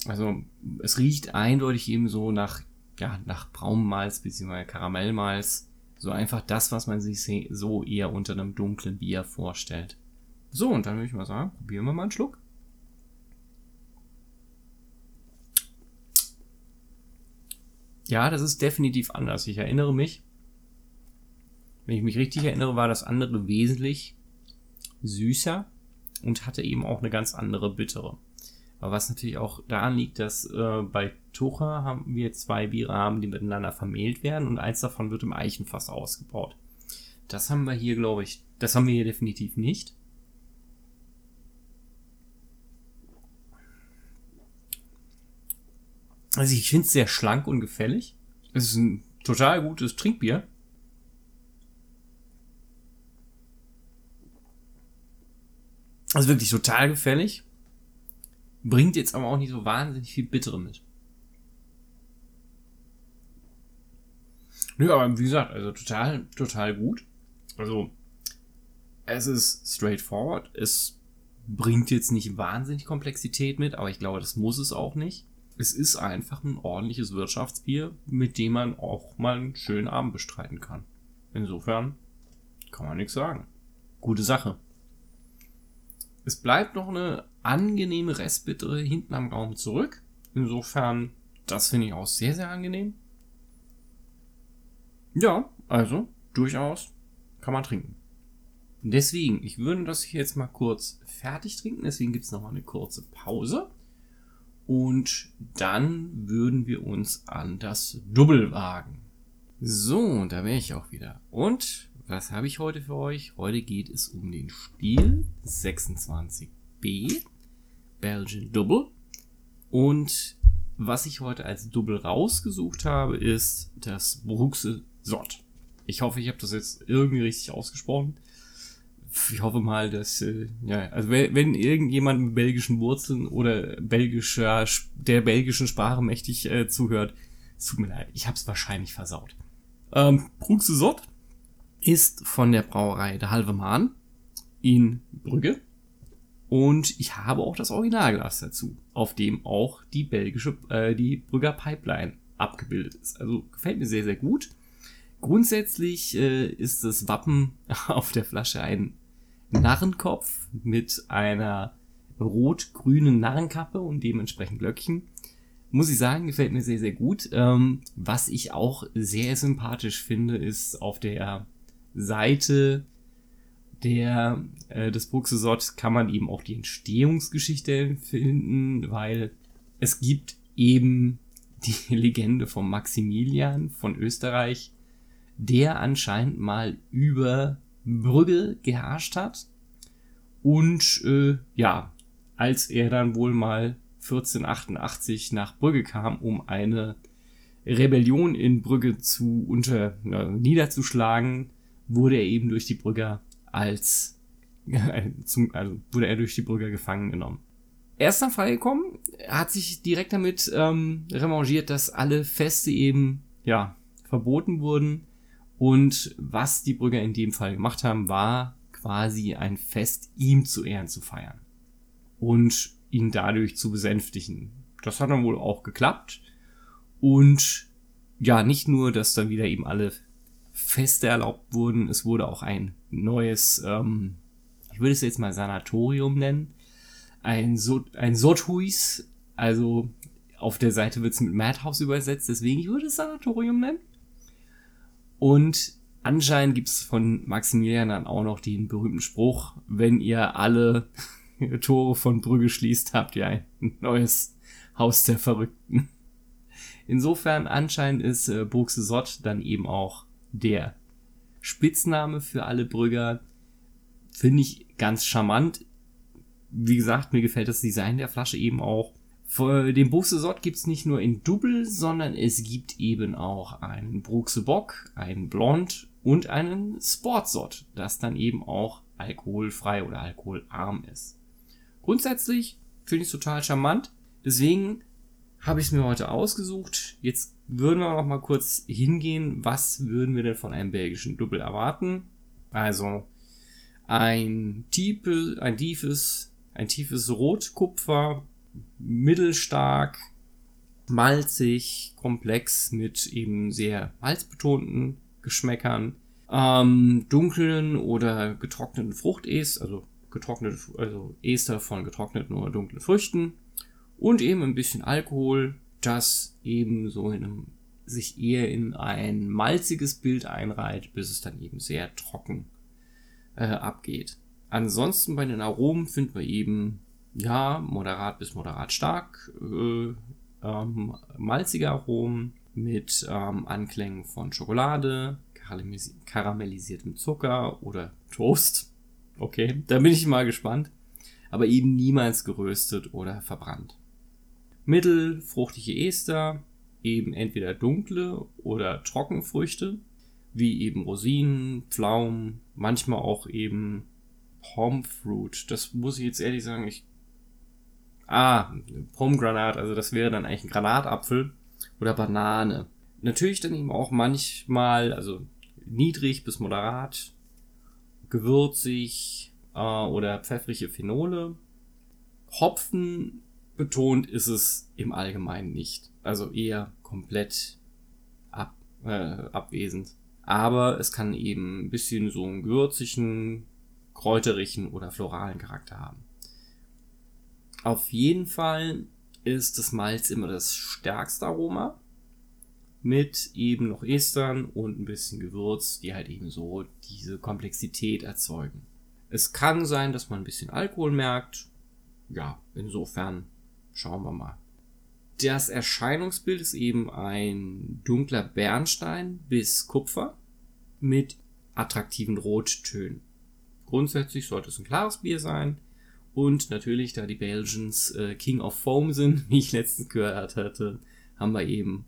Also 0.08 0.42
es 0.80 0.98
riecht 0.98 1.36
eindeutig 1.36 1.88
eben 1.88 2.10
so 2.10 2.32
nach, 2.32 2.62
ja, 3.00 3.20
nach 3.26 3.52
Braunmalz 3.52 4.22
bzw. 4.22 4.66
Karamellmalz. 4.66 5.70
So 6.00 6.10
einfach 6.10 6.42
das, 6.42 6.72
was 6.72 6.88
man 6.88 7.02
sich 7.02 7.24
so 7.52 7.84
eher 7.84 8.12
unter 8.12 8.34
einem 8.34 8.56
dunklen 8.56 8.98
Bier 8.98 9.24
vorstellt. 9.24 9.98
So, 10.50 10.70
und 10.70 10.88
dann 10.88 10.96
würde 10.96 11.06
ich 11.06 11.14
mal 11.14 11.28
sagen, 11.28 11.52
probieren 11.52 11.86
wir 11.86 11.94
mal 11.94 12.02
einen 12.02 12.12
Schluck. 12.12 12.40
Ja, 18.08 18.32
das 18.32 18.42
ist 18.42 18.64
definitiv 18.64 19.12
anders. 19.12 19.46
Ich 19.46 19.60
erinnere 19.60 19.94
mich, 19.94 20.24
wenn 21.86 21.98
ich 21.98 22.04
mich 22.04 22.18
richtig 22.18 22.46
erinnere, 22.46 22.76
war 22.76 22.88
das 22.88 23.04
andere 23.04 23.48
wesentlich 23.48 24.18
süßer 25.04 25.68
und 26.24 26.46
hatte 26.46 26.62
eben 26.62 26.86
auch 26.86 27.00
eine 27.00 27.10
ganz 27.10 27.34
andere 27.34 27.74
bittere. 27.74 28.18
Aber 28.80 28.92
was 28.92 29.10
natürlich 29.10 29.38
auch 29.38 29.62
daran 29.68 29.96
liegt, 29.96 30.20
dass 30.20 30.46
äh, 30.46 30.82
bei 30.82 31.14
Tucher 31.34 31.84
haben 31.84 32.16
wir 32.16 32.34
zwei 32.34 32.68
Biere 32.68 32.94
haben, 32.94 33.22
die 33.22 33.28
miteinander 33.28 33.72
vermählt 33.72 34.24
werden 34.24 34.48
und 34.48 34.60
eins 34.60 34.82
davon 34.82 35.12
wird 35.12 35.24
im 35.24 35.34
Eichenfass 35.34 35.90
ausgebaut. 35.90 36.56
Das 37.28 37.50
haben 37.50 37.64
wir 37.64 37.74
hier, 37.74 37.96
glaube 37.96 38.24
ich, 38.24 38.44
das 38.60 38.76
haben 38.76 38.88
wir 38.88 38.94
hier 38.94 39.06
definitiv 39.06 39.58
nicht. 39.58 39.94
Also 46.36 46.54
ich 46.54 46.70
finde 46.70 46.86
es 46.86 46.94
sehr 46.94 47.08
schlank 47.08 47.48
und 47.48 47.62
gefällig. 47.62 48.16
Es 48.54 48.66
ist 48.66 48.76
ein 48.76 49.04
total 49.24 49.62
gutes 49.62 49.96
Trinkbier. 49.96 50.48
Also 56.16 56.30
wirklich 56.30 56.50
total 56.50 56.88
gefällig. 56.90 57.44
Bringt 58.64 58.96
jetzt 58.96 59.14
aber 59.14 59.26
auch 59.26 59.38
nicht 59.38 59.50
so 59.50 59.66
wahnsinnig 59.66 60.14
viel 60.14 60.26
Bittere 60.26 60.58
mit. 60.58 60.82
Nö, 64.78 64.94
aber 64.94 65.18
wie 65.18 65.24
gesagt, 65.24 65.52
also 65.52 65.74
total, 65.74 66.26
total 66.38 66.74
gut. 66.74 67.06
Also, 67.58 67.92
es 69.06 69.28
ist 69.28 69.68
straightforward. 69.68 70.52
Es 70.54 70.98
bringt 71.48 71.92
jetzt 71.92 72.14
nicht 72.14 72.38
wahnsinnig 72.38 72.86
Komplexität 72.86 73.60
mit, 73.60 73.76
aber 73.76 73.90
ich 73.90 74.00
glaube, 74.00 74.22
das 74.22 74.38
muss 74.38 74.58
es 74.58 74.72
auch 74.72 74.96
nicht. 74.96 75.26
Es 75.58 75.74
ist 75.74 75.98
einfach 75.98 76.46
ein 76.46 76.58
ordentliches 76.58 77.12
Wirtschaftsbier, 77.12 77.94
mit 78.06 78.38
dem 78.38 78.54
man 78.54 78.80
auch 78.80 79.18
mal 79.18 79.38
einen 79.38 79.56
schönen 79.58 79.90
Abend 79.90 80.14
bestreiten 80.14 80.62
kann. 80.62 80.86
Insofern 81.34 81.96
kann 82.72 82.86
man 82.86 82.96
nichts 82.96 83.14
sagen. 83.14 83.48
Gute 84.00 84.24
Sache. 84.24 84.58
Es 86.26 86.36
bleibt 86.36 86.76
noch 86.76 86.88
eine 86.88 87.26
angenehme 87.44 88.18
Restbittere 88.18 88.82
hinten 88.82 89.14
am 89.14 89.30
Raum 89.30 89.56
zurück. 89.56 90.02
Insofern, 90.34 91.12
das 91.46 91.70
finde 91.70 91.88
ich 91.88 91.94
auch 91.94 92.08
sehr, 92.08 92.34
sehr 92.34 92.50
angenehm. 92.50 92.96
Ja, 95.14 95.50
also 95.68 96.10
durchaus 96.34 96.92
kann 97.42 97.54
man 97.54 97.64
trinken. 97.64 97.96
Deswegen, 98.82 99.44
ich 99.44 99.58
würde 99.60 99.84
das 99.84 100.04
hier 100.04 100.20
jetzt 100.20 100.36
mal 100.36 100.48
kurz 100.48 101.00
fertig 101.06 101.58
trinken. 101.58 101.84
Deswegen 101.84 102.12
gibt 102.12 102.26
es 102.26 102.32
nochmal 102.32 102.52
eine 102.52 102.64
kurze 102.64 103.04
Pause. 103.04 103.70
Und 104.68 105.30
dann 105.56 106.28
würden 106.28 106.66
wir 106.66 106.86
uns 106.86 107.28
an 107.28 107.60
das 107.60 108.02
Double 108.12 108.52
wagen. 108.52 109.00
So, 109.62 110.26
da 110.26 110.44
wäre 110.44 110.58
ich 110.58 110.74
auch 110.74 110.92
wieder. 110.92 111.22
Und 111.30 111.90
was 112.08 112.32
habe 112.32 112.48
ich 112.48 112.60
heute 112.60 112.82
für 112.82 112.96
euch? 112.96 113.34
Heute 113.38 113.62
geht 113.62 113.90
es 113.90 114.10
um 114.10 114.32
den 114.32 114.50
Stil 114.50 115.26
26b 115.46 117.24
Belgian 118.00 118.52
Double. 118.52 118.88
Und 119.72 120.38
was 120.78 121.06
ich 121.06 121.22
heute 121.22 121.46
als 121.46 121.70
Double 121.70 121.98
rausgesucht 121.98 122.86
habe, 122.86 123.18
ist 123.18 123.72
das 123.76 124.22
Bruxe 124.24 124.84
Sott. 125.02 125.40
Ich 125.88 126.02
hoffe, 126.02 126.20
ich 126.20 126.28
habe 126.28 126.38
das 126.38 126.52
jetzt 126.52 126.84
irgendwie 126.88 127.22
richtig 127.22 127.52
ausgesprochen. 127.52 128.18
Ich 129.32 129.42
hoffe 129.42 129.62
mal, 129.62 129.90
dass, 129.90 130.22
äh, 130.22 130.48
ja, 130.64 130.90
also 130.90 131.10
wenn, 131.10 131.34
wenn 131.34 131.56
irgendjemand 131.56 132.20
mit 132.20 132.36
belgischen 132.36 132.80
Wurzeln 132.80 133.28
oder 133.28 133.80
belgischer, 133.82 134.66
der 134.96 135.22
belgischen 135.22 135.68
Sprache 135.68 136.02
mächtig 136.02 136.52
äh, 136.52 136.68
zuhört, 136.68 137.14
tut 137.66 137.80
mir 137.80 137.88
leid, 137.88 138.10
ich 138.14 138.28
habe 138.28 138.36
es 138.36 138.46
wahrscheinlich 138.46 138.94
versaut. 138.94 139.36
Ähm, 139.94 140.30
Bruxe 140.40 140.76
Sott 140.76 141.04
ist 141.86 142.26
von 142.26 142.52
der 142.52 142.64
Brauerei 142.64 143.18
Der 143.18 143.30
Halve 143.30 143.54
Mahn 143.54 143.92
in 144.62 145.02
Brügge. 145.12 145.62
Und 146.50 147.00
ich 147.00 147.16
habe 147.18 147.44
auch 147.44 147.56
das 147.56 147.70
Originalglas 147.70 148.40
dazu, 148.40 148.76
auf 148.94 149.14
dem 149.14 149.46
auch 149.46 149.84
die 149.94 150.04
belgische, 150.04 150.58
äh, 150.70 150.96
die 150.96 151.18
Brügger 151.18 151.54
Pipeline 151.54 152.14
abgebildet 152.38 152.96
ist. 152.96 153.22
Also 153.22 153.44
gefällt 153.52 153.78
mir 153.78 153.86
sehr, 153.86 154.04
sehr 154.04 154.16
gut. 154.16 154.50
Grundsätzlich 155.22 156.16
äh, 156.18 156.48
ist 156.48 156.84
das 156.84 157.08
Wappen 157.08 157.54
auf 157.88 158.12
der 158.12 158.26
Flasche 158.26 158.62
ein 158.62 158.94
Narrenkopf 159.52 160.48
mit 160.64 161.06
einer 161.08 161.76
rot-grünen 162.20 163.20
Narrenkappe 163.20 163.80
und 163.80 164.04
dementsprechend 164.04 164.60
Glöckchen. 164.60 165.04
Muss 165.70 165.90
ich 165.90 165.98
sagen, 165.98 166.28
gefällt 166.28 166.52
mir 166.52 166.62
sehr, 166.62 166.80
sehr 166.80 166.94
gut. 166.94 167.30
Ähm, 167.32 167.82
was 167.96 168.28
ich 168.28 168.54
auch 168.54 168.88
sehr 168.96 169.36
sympathisch 169.36 170.02
finde, 170.04 170.38
ist 170.38 170.82
auf 170.82 171.00
der 171.00 171.46
Seite 171.96 172.86
der, 173.84 174.44
äh, 174.70 174.92
des 174.92 175.08
Buxesot 175.08 175.78
kann 175.78 175.94
man 175.94 176.10
eben 176.10 176.30
auch 176.30 176.42
die 176.42 176.56
Entstehungsgeschichte 176.56 177.98
finden, 177.98 178.90
weil 178.90 179.32
es 179.80 180.00
gibt 180.00 180.38
eben 180.56 181.20
die 181.66 181.96
Legende 181.96 182.48
von 182.48 182.70
Maximilian 182.70 183.70
von 183.70 183.96
Österreich, 183.96 184.72
der 185.38 185.80
anscheinend 185.80 186.40
mal 186.40 186.78
über 186.92 187.58
Brügge 187.86 188.58
geherrscht 188.64 189.16
hat. 189.16 189.48
Und 190.42 191.02
äh, 191.06 191.38
ja, 191.56 191.92
als 192.36 192.70
er 192.70 192.90
dann 192.90 193.16
wohl 193.16 193.34
mal 193.34 193.78
1488 194.02 195.32
nach 195.32 195.58
Brügge 195.58 195.84
kam, 195.84 196.18
um 196.18 196.48
eine 196.48 196.96
Rebellion 197.66 198.36
in 198.36 198.62
Brügge 198.62 198.98
zu 198.98 199.46
unter 199.48 199.98
äh, 200.06 200.26
niederzuschlagen, 200.26 201.50
wurde 201.88 202.18
er 202.18 202.24
eben 202.24 202.50
durch 202.50 202.66
die 202.66 202.76
Brügger 202.76 203.22
als 203.52 204.20
zum, 205.26 205.54
also 205.54 205.80
wurde 205.92 206.08
er 206.08 206.16
durch 206.16 206.36
die 206.36 206.42
Brügger 206.42 206.70
gefangen 206.70 207.12
genommen. 207.12 207.40
Er 207.98 208.10
ist 208.10 208.22
dann 208.22 208.32
freigekommen, 208.32 209.00
hat 209.28 209.52
sich 209.52 209.82
direkt 209.82 210.12
damit 210.12 210.52
ähm, 210.54 211.06
revanchiert, 211.12 211.70
dass 211.70 211.90
alle 211.90 212.24
Feste 212.24 212.72
eben 212.72 213.24
ja 213.44 213.76
verboten 214.04 214.60
wurden 214.60 215.08
und 215.58 216.16
was 216.18 216.64
die 216.64 216.74
Brügger 216.74 217.02
in 217.02 217.14
dem 217.14 217.32
Fall 217.32 217.54
gemacht 217.54 217.84
haben, 217.84 218.10
war 218.10 218.58
quasi 218.72 219.36
ein 219.36 219.58
Fest 219.58 220.12
ihm 220.18 220.46
zu 220.46 220.66
Ehren 220.66 220.88
zu 220.88 221.02
feiern 221.02 221.40
und 222.20 222.72
ihn 222.92 223.12
dadurch 223.12 223.56
zu 223.56 223.72
besänftigen. 223.72 224.52
Das 224.84 225.00
hat 225.00 225.10
dann 225.10 225.24
wohl 225.24 225.38
auch 225.38 225.64
geklappt 225.64 226.22
und 227.00 227.68
ja, 228.20 228.44
nicht 228.44 228.68
nur, 228.68 228.92
dass 228.92 229.14
dann 229.14 229.30
wieder 229.30 229.46
eben 229.46 229.66
alle 229.66 229.92
Feste 230.58 231.08
erlaubt 231.08 231.54
wurden, 231.54 231.90
es 231.90 232.06
wurde 232.06 232.30
auch 232.30 232.42
ein 232.42 232.76
neues, 232.90 233.62
ähm, 233.66 234.16
ich 234.72 234.80
würde 234.80 234.94
es 234.94 235.02
jetzt 235.02 235.20
mal 235.20 235.34
Sanatorium 235.34 236.18
nennen, 236.18 236.54
ein, 237.22 237.58
so 237.58 237.84
ein 237.98 238.16
Sothuis, 238.16 239.12
also 239.36 239.90
auf 240.38 240.58
der 240.58 240.72
Seite 240.72 241.02
wird 241.02 241.14
es 241.14 241.20
mit 241.20 241.34
Madhouse 241.34 241.82
übersetzt, 241.82 242.30
deswegen 242.30 242.62
ich 242.62 242.68
würde 242.68 242.86
es 242.86 242.96
Sanatorium 242.96 243.60
nennen. 243.60 243.80
Und 245.20 245.74
anscheinend 246.04 246.56
gibt 246.56 246.70
es 246.70 246.84
von 246.84 247.28
Maximilian 247.28 247.90
dann 247.90 248.08
auch 248.08 248.24
noch 248.24 248.40
den 248.40 248.70
berühmten 248.70 249.02
Spruch, 249.02 249.58
wenn 249.68 250.00
ihr 250.00 250.38
alle 250.38 250.88
Tore 251.60 251.96
von 251.96 252.22
Brügge 252.22 252.48
schließt, 252.48 252.94
habt 252.94 253.18
ihr 253.18 253.28
ein 253.28 253.46
neues 253.82 254.38
Haus 254.78 255.04
der 255.04 255.20
Verrückten. 255.20 255.90
Insofern 256.88 257.46
anscheinend 257.46 258.04
ist 258.04 258.30
äh, 258.30 258.46
Buxe 258.46 258.84
Sott 258.84 259.20
dann 259.24 259.42
eben 259.42 259.68
auch 259.68 260.06
der 260.40 260.76
Spitzname 261.42 262.22
für 262.22 262.46
alle 262.46 262.66
Brügger. 262.66 263.22
Finde 264.12 264.42
ich 264.42 264.66
ganz 264.78 265.06
charmant. 265.06 265.66
Wie 266.50 266.78
gesagt, 266.78 267.14
mir 267.14 267.22
gefällt 267.22 267.48
das 267.48 267.62
Design 267.62 267.98
der 267.98 268.10
Flasche 268.10 268.38
eben 268.38 268.62
auch. 268.62 268.94
Den 269.38 269.90
Buchse 269.90 270.20
Sott 270.20 270.42
gibt 270.42 270.56
es 270.58 270.68
nicht 270.68 270.86
nur 270.86 271.02
in 271.02 271.24
Double, 271.24 271.66
sondern 271.66 272.14
es 272.14 272.44
gibt 272.44 272.80
eben 272.80 273.16
auch 273.16 273.62
einen 273.62 274.02
Bruxe 274.04 274.44
Bock, 274.44 274.92
einen 274.96 275.30
Blond 275.30 275.90
und 276.04 276.28
einen 276.28 276.80
Sportsott, 276.80 277.66
das 277.76 277.98
dann 277.98 278.16
eben 278.16 278.44
auch 278.44 278.84
alkoholfrei 278.98 279.84
oder 279.84 280.00
alkoholarm 280.00 280.84
ist. 280.92 281.20
Grundsätzlich 281.82 282.60
finde 282.86 283.02
ich 283.02 283.08
es 283.08 283.12
total 283.12 283.44
charmant. 283.44 283.92
Deswegen 284.24 284.84
habe 285.40 285.60
ich 285.60 285.68
es 285.68 285.72
mir 285.72 285.84
heute 285.84 286.10
ausgesucht. 286.10 286.98
Jetzt 287.02 287.35
würden 287.48 287.80
wir 287.80 287.94
noch 287.96 288.06
mal 288.06 288.22
kurz 288.22 288.64
hingehen. 288.68 289.44
Was 289.44 289.86
würden 289.86 290.16
wir 290.16 290.24
denn 290.24 290.36
von 290.36 290.54
einem 290.54 290.72
belgischen 290.72 291.18
Double 291.18 291.40
erwarten? 291.40 292.04
Also 292.52 293.04
ein, 293.88 294.66
tiefe, 294.72 295.38
ein 295.42 295.58
tiefes, 295.58 296.34
ein 296.54 296.68
tiefes 296.68 297.10
Rotkupfer 297.10 298.24
mittelstark, 298.80 299.98
malzig, 300.88 301.94
komplex 301.96 302.72
mit 302.72 303.08
eben 303.08 303.52
sehr 303.52 303.94
malzbetonten 304.02 304.98
Geschmäckern, 305.22 305.96
ähm, 306.30 307.06
dunklen 307.10 307.76
oder 307.76 308.36
getrockneten 308.36 308.94
Fruchtest, 308.94 309.62
also 309.62 309.88
getrocknete, 310.12 310.58
also 310.78 311.16
Ester 311.22 311.60
von 311.60 311.84
getrockneten 311.84 312.36
oder 312.36 312.52
dunklen 312.52 312.82
Früchten 312.82 313.34
und 313.98 314.22
eben 314.22 314.44
ein 314.44 314.56
bisschen 314.56 314.84
Alkohol, 314.84 315.56
das 315.82 316.38
eben 316.44 316.90
so 316.90 317.12
in 317.12 317.24
einem, 317.24 317.48
sich 317.86 318.20
eher 318.20 318.50
in 318.50 318.74
ein 318.74 319.30
malziges 319.30 319.96
Bild 319.96 320.26
einreiht, 320.26 320.94
bis 320.94 321.12
es 321.12 321.22
dann 321.22 321.40
eben 321.42 321.60
sehr 321.60 321.96
trocken 321.96 322.46
äh, 323.36 323.46
abgeht. 323.46 324.18
Ansonsten 324.50 325.16
bei 325.16 325.26
den 325.26 325.42
Aromen 325.42 325.88
finden 325.88 326.16
wir 326.16 326.22
eben 326.22 326.80
ja, 327.14 327.60
moderat 327.60 328.20
bis 328.20 328.36
moderat 328.36 328.72
stark, 328.72 329.32
äh, 329.42 329.94
ähm, 330.44 330.96
malzige 331.18 331.70
Aromen 331.70 332.34
mit 332.54 333.06
ähm, 333.10 333.48
Anklängen 333.48 334.06
von 334.06 334.32
Schokolade, 334.32 335.18
karamellisiertem 336.06 336.96
Zucker 336.96 337.62
oder 337.64 337.94
Toast. 338.12 338.72
Okay, 339.18 339.64
da 339.68 339.80
bin 339.80 339.92
ich 339.92 340.08
mal 340.08 340.26
gespannt. 340.26 340.72
Aber 341.32 341.48
eben 341.48 341.76
niemals 341.76 342.24
geröstet 342.24 342.94
oder 342.94 343.22
verbrannt. 343.22 343.76
Mittelfruchtige 344.66 345.88
Ester, 345.88 346.44
eben 346.84 347.14
entweder 347.14 347.54
dunkle 347.54 348.26
oder 348.38 348.84
Trockenfrüchte, 348.84 349.80
wie 350.34 350.62
eben 350.62 350.84
Rosinen, 350.84 351.64
Pflaumen, 351.70 352.42
manchmal 352.56 353.00
auch 353.00 353.28
eben 353.28 353.88
Pomfruit. 354.42 355.50
Das 355.50 355.74
muss 355.74 355.98
ich 355.98 356.06
jetzt 356.06 356.20
ehrlich 356.20 356.44
sagen, 356.44 356.68
ich 356.68 356.86
Ah, 358.08 358.54
Pomegranat, 358.94 359.58
also 359.58 359.74
das 359.74 359.92
wäre 359.92 360.12
dann 360.12 360.26
eigentlich 360.26 360.44
ein 360.44 360.50
Granatapfel 360.50 361.34
oder 361.80 361.94
Banane. 361.94 362.68
Natürlich 363.02 363.40
dann 363.40 363.56
eben 363.56 363.72
auch 363.72 363.92
manchmal, 363.92 364.94
also 364.94 365.26
niedrig 365.66 366.24
bis 366.24 366.40
moderat, 366.40 367.14
gewürzig 368.10 369.34
äh, 369.56 369.60
oder 369.60 370.20
pfeffrige 370.20 370.70
Phenole. 370.70 371.36
Hopfen 372.40 373.24
betont 373.58 374.10
ist 374.10 374.28
es 374.28 374.72
im 374.76 374.92
Allgemeinen 374.92 375.54
nicht. 375.54 375.90
Also 376.04 376.32
eher 376.32 376.74
komplett 376.84 377.58
ab, 378.32 378.56
äh, 378.84 378.90
abwesend. 378.90 379.96
Aber 380.24 380.80
es 380.80 380.92
kann 380.92 381.14
eben 381.14 381.66
ein 381.66 381.70
bisschen 381.70 382.10
so 382.10 382.26
einen 382.26 382.44
gewürzigen, 382.44 383.46
kräuterigen 383.94 384.70
oder 384.70 384.92
floralen 384.92 385.38
Charakter 385.38 385.80
haben. 385.80 386.04
Auf 387.64 387.90
jeden 387.90 388.26
Fall 388.26 388.86
ist 389.24 389.58
das 389.58 389.72
Malz 389.72 390.10
immer 390.10 390.28
das 390.28 390.54
stärkste 390.54 391.26
Aroma. 391.26 391.80
Mit 392.82 393.32
eben 393.34 393.70
noch 393.70 393.84
Estern 393.84 394.46
und 394.46 394.80
ein 394.80 394.86
bisschen 394.86 395.20
Gewürz, 395.20 395.80
die 395.80 395.96
halt 395.96 396.08
eben 396.08 396.30
so 396.30 396.66
diese 396.88 397.18
Komplexität 397.18 398.04
erzeugen. 398.04 398.62
Es 399.10 399.34
kann 399.34 399.66
sein, 399.66 399.92
dass 399.92 400.12
man 400.12 400.20
ein 400.22 400.26
bisschen 400.26 400.52
Alkohol 400.52 400.92
merkt. 400.92 401.48
Ja, 402.10 402.40
insofern 402.54 403.26
schauen 403.76 404.04
wir 404.04 404.12
mal. 404.12 404.38
Das 405.22 405.50
Erscheinungsbild 405.50 406.42
ist 406.42 406.56
eben 406.56 406.90
ein 406.90 407.82
dunkler 407.84 408.24
Bernstein 408.24 409.20
bis 409.30 409.68
Kupfer 409.68 410.18
mit 410.80 411.18
attraktiven 411.54 412.18
Rottönen. 412.18 413.02
Grundsätzlich 413.66 414.28
sollte 414.28 414.50
es 414.50 414.60
ein 414.60 414.66
klares 414.66 415.02
Bier 415.02 415.20
sein. 415.20 415.58
Und 416.14 416.50
natürlich, 416.50 416.94
da 416.94 417.06
die 417.06 417.16
Belgians 417.16 417.92
äh, 417.92 418.16
King 418.16 418.40
of 418.40 418.56
Foam 418.56 418.94
sind, 418.94 419.26
wie 419.30 419.40
ich 419.40 419.52
letztens 419.52 419.90
gehört 419.90 420.36
hatte, 420.36 420.80
haben 421.18 421.34
wir 421.34 421.44
eben 421.44 421.86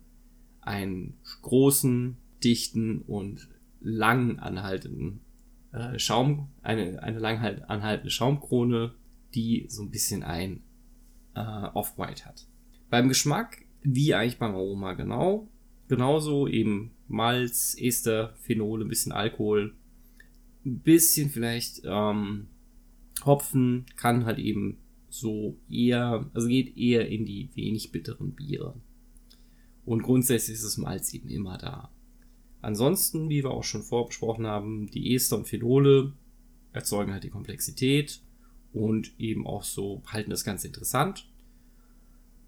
einen 0.60 1.14
großen, 1.42 2.16
dichten 2.44 3.02
und 3.02 3.48
lang 3.80 4.38
anhaltenden 4.38 5.20
äh, 5.72 5.98
Schaum, 5.98 6.50
eine, 6.62 7.02
eine 7.02 7.18
lang 7.18 7.40
halt 7.40 7.68
anhaltende 7.68 8.10
Schaumkrone, 8.10 8.94
die 9.34 9.66
so 9.68 9.82
ein 9.82 9.90
bisschen 9.90 10.22
ein 10.22 10.62
äh, 11.34 11.40
Off-White 11.40 12.24
hat. 12.24 12.46
Beim 12.90 13.08
Geschmack, 13.08 13.64
wie 13.82 14.14
eigentlich 14.14 14.38
beim 14.38 14.54
Aroma 14.54 14.94
genau, 14.94 15.48
genauso 15.88 16.46
eben 16.48 16.92
Malz, 17.08 17.76
Ester, 17.78 18.34
Phenole, 18.40 18.84
ein 18.84 18.88
bisschen 18.88 19.12
Alkohol, 19.12 19.74
ein 20.64 20.80
bisschen 20.80 21.30
vielleicht 21.30 21.82
ähm, 21.84 22.48
Hopfen 23.24 23.86
kann 23.96 24.24
halt 24.24 24.38
eben 24.38 24.78
so 25.08 25.58
eher, 25.70 26.30
also 26.34 26.48
geht 26.48 26.76
eher 26.76 27.08
in 27.08 27.24
die 27.24 27.50
wenig 27.54 27.90
bitteren 27.92 28.34
Biere. 28.34 28.74
Und 29.84 30.02
grundsätzlich 30.02 30.56
ist 30.56 30.64
das 30.64 30.76
Malz 30.76 31.14
eben 31.14 31.28
immer 31.28 31.56
da. 31.56 31.90
Ansonsten, 32.60 33.30
wie 33.30 33.42
wir 33.42 33.50
auch 33.50 33.64
schon 33.64 33.82
vorbesprochen 33.82 34.46
haben, 34.46 34.90
die 34.90 35.14
Ester 35.14 35.38
und 35.38 35.48
Phenole 35.48 36.12
erzeugen 36.72 37.12
halt 37.12 37.24
die 37.24 37.30
Komplexität 37.30 38.20
und 38.72 39.12
eben 39.18 39.46
auch 39.46 39.62
so 39.62 40.02
halten 40.06 40.30
das 40.30 40.44
Ganze 40.44 40.66
interessant. 40.66 41.28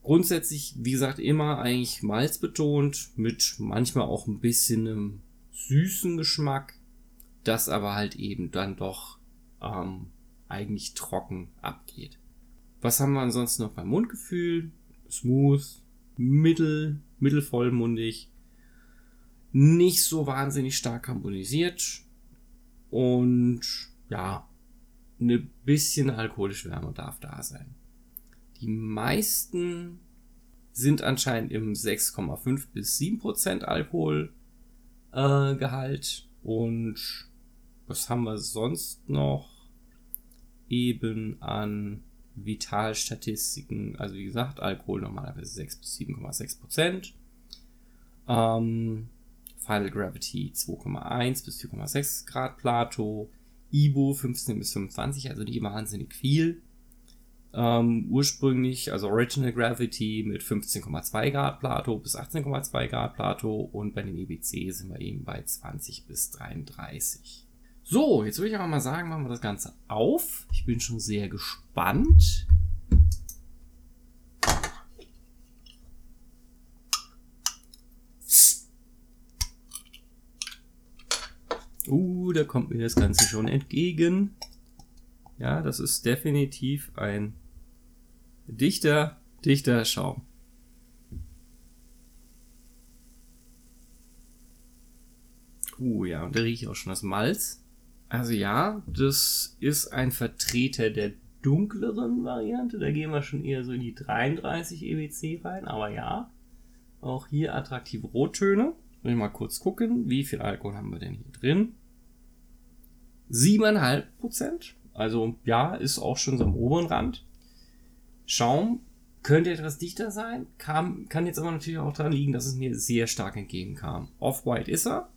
Grundsätzlich, 0.02 0.74
wie 0.78 0.92
gesagt, 0.92 1.18
immer 1.18 1.58
eigentlich 1.58 2.02
malzbetont 2.02 3.10
mit 3.16 3.56
manchmal 3.58 4.04
auch 4.04 4.26
ein 4.26 4.40
bisschen 4.40 4.86
einem 4.86 5.20
süßen 5.52 6.16
Geschmack, 6.16 6.74
das 7.44 7.68
aber 7.68 7.94
halt 7.94 8.16
eben 8.16 8.50
dann 8.50 8.76
doch 8.76 9.18
ähm, 9.60 10.06
eigentlich 10.48 10.94
trocken 10.94 11.48
abgeht. 11.60 12.18
Was 12.80 12.98
haben 13.00 13.12
wir 13.12 13.20
ansonsten 13.20 13.62
noch 13.62 13.72
beim 13.72 13.88
Mundgefühl? 13.88 14.72
Smooth, 15.10 15.82
mittel, 16.16 17.00
mittelvollmundig, 17.18 18.30
nicht 19.52 20.02
so 20.04 20.26
wahnsinnig 20.26 20.76
stark 20.76 21.04
carbonisiert 21.04 22.02
und 22.90 23.60
ja, 24.08 24.48
eine 25.20 25.38
bisschen 25.38 26.10
alkoholische 26.10 26.70
Wärme 26.70 26.92
darf 26.92 27.20
da 27.20 27.42
sein. 27.42 27.74
Die 28.60 28.68
meisten 28.68 30.00
sind 30.72 31.02
anscheinend 31.02 31.52
im 31.52 31.72
6,5 31.72 32.68
bis 32.72 32.98
7% 32.98 33.62
Alkoholgehalt. 33.62 34.32
Äh, 35.12 36.46
und 36.46 37.28
was 37.86 38.08
haben 38.08 38.24
wir 38.24 38.38
sonst 38.38 39.08
noch? 39.08 39.68
Eben 40.68 41.42
an 41.42 42.04
Vitalstatistiken. 42.36 43.96
Also 43.96 44.14
wie 44.14 44.24
gesagt, 44.24 44.60
Alkohol 44.60 45.00
normalerweise 45.00 45.52
6 45.54 45.76
bis 45.76 45.98
7,6%. 45.98 47.12
Ähm, 48.28 49.08
Final 49.58 49.90
Gravity 49.90 50.52
2,1 50.54 51.44
bis 51.44 51.60
4,6 51.64 52.26
Grad 52.26 52.58
Plato. 52.58 53.30
Ibo 53.72 54.14
15 54.14 54.58
bis 54.58 54.72
25, 54.72 55.30
also 55.30 55.42
nicht 55.42 55.62
wahnsinnig 55.62 56.14
viel. 56.14 56.62
Ähm, 57.52 58.06
ursprünglich, 58.10 58.92
also 58.92 59.08
Original 59.08 59.52
Gravity 59.52 60.24
mit 60.26 60.42
15,2 60.42 61.30
Grad 61.30 61.58
Plato 61.58 61.98
bis 61.98 62.16
18,2 62.16 62.86
Grad 62.86 63.14
Plato 63.14 63.68
und 63.72 63.94
bei 63.94 64.02
den 64.02 64.16
EBC 64.16 64.72
sind 64.72 64.90
wir 64.90 65.00
eben 65.00 65.24
bei 65.24 65.42
20 65.42 66.06
bis 66.06 66.30
33. 66.30 67.46
So, 67.82 68.22
jetzt 68.24 68.38
würde 68.38 68.50
ich 68.50 68.54
aber 68.54 68.68
mal 68.68 68.80
sagen, 68.80 69.08
machen 69.08 69.24
wir 69.24 69.30
das 69.30 69.40
Ganze 69.40 69.74
auf. 69.88 70.46
Ich 70.52 70.64
bin 70.64 70.78
schon 70.78 71.00
sehr 71.00 71.28
gespannt. 71.28 72.46
Da 82.32 82.44
kommt 82.44 82.70
mir 82.70 82.82
das 82.82 82.94
Ganze 82.94 83.26
schon 83.26 83.48
entgegen. 83.48 84.34
Ja, 85.38 85.62
das 85.62 85.80
ist 85.80 86.04
definitiv 86.04 86.92
ein 86.96 87.34
dichter, 88.46 89.16
dichter 89.44 89.84
Schaum. 89.84 90.22
Uh, 95.78 96.04
ja, 96.04 96.24
und 96.24 96.36
da 96.36 96.40
rieche 96.40 96.64
ich 96.64 96.68
auch 96.68 96.74
schon 96.74 96.90
das 96.90 97.02
Malz. 97.02 97.64
Also 98.10 98.32
ja, 98.32 98.82
das 98.86 99.56
ist 99.60 99.88
ein 99.88 100.12
Vertreter 100.12 100.90
der 100.90 101.12
dunkleren 101.42 102.22
Variante. 102.22 102.78
Da 102.78 102.90
gehen 102.90 103.10
wir 103.10 103.22
schon 103.22 103.44
eher 103.44 103.64
so 103.64 103.72
in 103.72 103.80
die 103.80 103.94
33 103.94 104.82
EWC 104.82 105.44
rein. 105.44 105.66
Aber 105.66 105.88
ja, 105.88 106.30
auch 107.00 107.28
hier 107.28 107.54
attraktive 107.54 108.08
Rottöne. 108.08 108.74
Will 109.02 109.12
ich 109.12 109.18
mal 109.18 109.28
kurz 109.28 109.60
gucken, 109.60 110.10
wie 110.10 110.24
viel 110.24 110.40
Alkohol 110.40 110.74
haben 110.74 110.92
wir 110.92 110.98
denn 110.98 111.14
hier 111.14 111.32
drin? 111.32 111.72
7,5 113.30 114.02
Prozent. 114.18 114.74
Also 114.94 115.36
ja, 115.44 115.74
ist 115.74 115.98
auch 115.98 116.16
schon 116.16 116.38
so 116.38 116.44
am 116.44 116.54
oberen 116.54 116.86
Rand. 116.86 117.24
Schaum 118.26 118.80
könnte 119.22 119.50
etwas 119.50 119.78
dichter 119.78 120.10
sein, 120.10 120.46
kam, 120.58 121.08
kann 121.08 121.26
jetzt 121.26 121.38
aber 121.38 121.50
natürlich 121.50 121.78
auch 121.78 121.92
daran 121.92 122.12
liegen, 122.12 122.32
dass 122.32 122.46
es 122.46 122.54
mir 122.54 122.78
sehr 122.78 123.06
stark 123.06 123.36
entgegenkam. 123.36 124.08
Off-White 124.18 124.70
ist 124.70 124.86
er, 124.86 125.08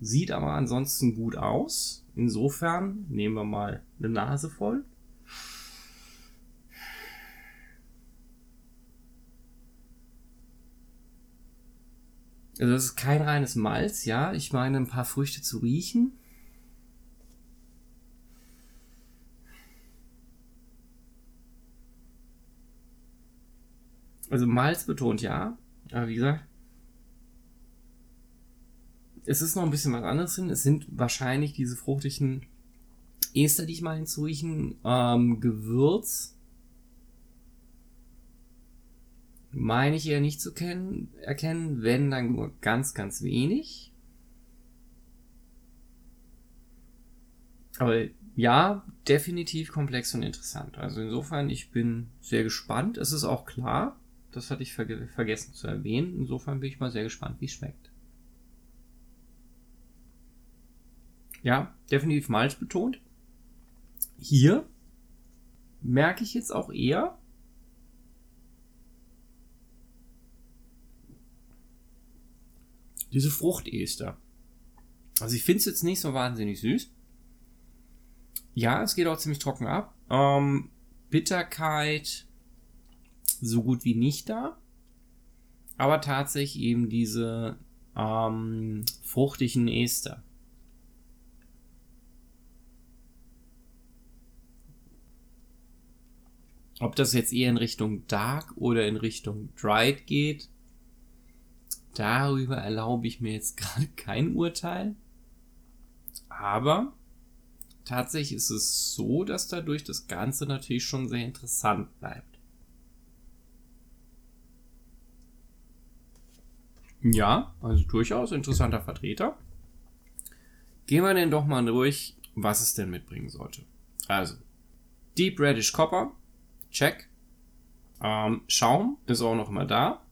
sieht 0.00 0.30
aber 0.30 0.52
ansonsten 0.52 1.14
gut 1.14 1.36
aus. 1.36 2.04
Insofern 2.16 3.06
nehmen 3.08 3.34
wir 3.34 3.44
mal 3.44 3.82
eine 3.98 4.08
Nase 4.10 4.50
voll. 4.50 4.84
Also 12.58 12.72
das 12.72 12.84
ist 12.84 12.96
kein 12.96 13.20
reines 13.20 13.56
Malz, 13.56 14.04
ja. 14.04 14.32
Ich 14.32 14.52
meine, 14.52 14.76
ein 14.76 14.86
paar 14.86 15.04
Früchte 15.04 15.42
zu 15.42 15.58
riechen. 15.58 16.12
Also 24.34 24.48
Malz 24.48 24.82
betont 24.82 25.22
ja, 25.22 25.56
aber 25.92 26.08
wie 26.08 26.16
gesagt, 26.16 26.44
es 29.26 29.40
ist 29.40 29.54
noch 29.54 29.62
ein 29.62 29.70
bisschen 29.70 29.92
was 29.92 30.02
anderes 30.02 30.34
drin. 30.34 30.50
Es 30.50 30.64
sind 30.64 30.86
wahrscheinlich 30.90 31.52
diese 31.52 31.76
fruchtigen 31.76 32.44
Ester, 33.32 33.64
die 33.64 33.74
ich 33.74 33.82
mal 33.82 33.94
hinzuriechen. 33.94 34.74
Ähm, 34.84 35.38
Gewürz 35.38 36.36
meine 39.52 39.94
ich 39.94 40.08
eher 40.08 40.20
nicht 40.20 40.40
zu 40.40 40.52
kennen, 40.52 41.14
erkennen, 41.22 41.84
wenn 41.84 42.10
dann 42.10 42.32
nur 42.32 42.50
ganz, 42.60 42.92
ganz 42.92 43.22
wenig. 43.22 43.92
Aber 47.78 48.02
ja, 48.34 48.84
definitiv 49.06 49.70
komplex 49.70 50.12
und 50.12 50.24
interessant. 50.24 50.76
Also 50.76 51.02
insofern, 51.02 51.50
ich 51.50 51.70
bin 51.70 52.08
sehr 52.20 52.42
gespannt. 52.42 52.98
Es 52.98 53.12
ist 53.12 53.22
auch 53.22 53.46
klar, 53.46 53.96
das 54.34 54.50
hatte 54.50 54.62
ich 54.62 54.72
ver 54.72 54.86
vergessen 55.08 55.54
zu 55.54 55.66
erwähnen. 55.66 56.16
Insofern 56.18 56.60
bin 56.60 56.68
ich 56.68 56.80
mal 56.80 56.90
sehr 56.90 57.04
gespannt, 57.04 57.40
wie 57.40 57.46
es 57.46 57.52
schmeckt. 57.52 57.90
Ja, 61.42 61.74
definitiv 61.90 62.28
Malz 62.28 62.54
betont. 62.54 63.00
Hier 64.18 64.66
merke 65.82 66.24
ich 66.24 66.34
jetzt 66.34 66.50
auch 66.50 66.72
eher, 66.72 67.18
diese 73.12 73.30
Fruchtester. 73.30 74.16
Also 75.20 75.36
ich 75.36 75.44
finde 75.44 75.58
es 75.58 75.66
jetzt 75.66 75.84
nicht 75.84 76.00
so 76.00 76.14
wahnsinnig 76.14 76.60
süß. 76.60 76.90
Ja, 78.54 78.82
es 78.82 78.96
geht 78.96 79.06
auch 79.06 79.18
ziemlich 79.18 79.38
trocken 79.38 79.66
ab. 79.66 79.94
Ähm, 80.10 80.70
Bitterkeit 81.10 82.26
so 83.44 83.62
gut 83.62 83.84
wie 83.84 83.94
nicht 83.94 84.28
da. 84.28 84.58
Aber 85.76 86.00
tatsächlich 86.00 86.62
eben 86.62 86.88
diese 86.88 87.56
ähm, 87.96 88.84
fruchtigen 89.02 89.68
Ester. 89.68 90.22
Ob 96.80 96.96
das 96.96 97.12
jetzt 97.12 97.32
eher 97.32 97.50
in 97.50 97.56
Richtung 97.56 98.06
Dark 98.08 98.52
oder 98.56 98.86
in 98.86 98.96
Richtung 98.96 99.48
Dried 99.60 100.06
geht, 100.06 100.48
darüber 101.94 102.56
erlaube 102.56 103.06
ich 103.06 103.20
mir 103.20 103.32
jetzt 103.32 103.56
gerade 103.56 103.88
kein 103.96 104.34
Urteil. 104.34 104.96
Aber 106.28 106.92
tatsächlich 107.84 108.32
ist 108.32 108.50
es 108.50 108.94
so, 108.94 109.24
dass 109.24 109.48
dadurch 109.48 109.84
das 109.84 110.08
Ganze 110.08 110.46
natürlich 110.46 110.84
schon 110.84 111.08
sehr 111.08 111.24
interessant 111.24 111.96
bleibt. 112.00 112.33
Ja, 117.04 117.54
also 117.60 117.84
durchaus 117.84 118.32
interessanter 118.32 118.80
Vertreter. 118.80 119.36
Gehen 120.86 121.04
wir 121.04 121.12
denn 121.12 121.30
doch 121.30 121.44
mal 121.44 121.64
durch, 121.64 122.16
was 122.34 122.62
es 122.62 122.74
denn 122.74 122.88
mitbringen 122.88 123.28
sollte. 123.28 123.62
Also, 124.08 124.36
Deep 125.18 125.38
Reddish 125.38 125.72
Copper, 125.72 126.12
check. 126.70 127.10
Ähm, 128.02 128.40
Schaum 128.48 128.96
ist 129.06 129.20
auch 129.20 129.34
noch 129.34 129.50
immer 129.50 129.66
da, 129.66 130.02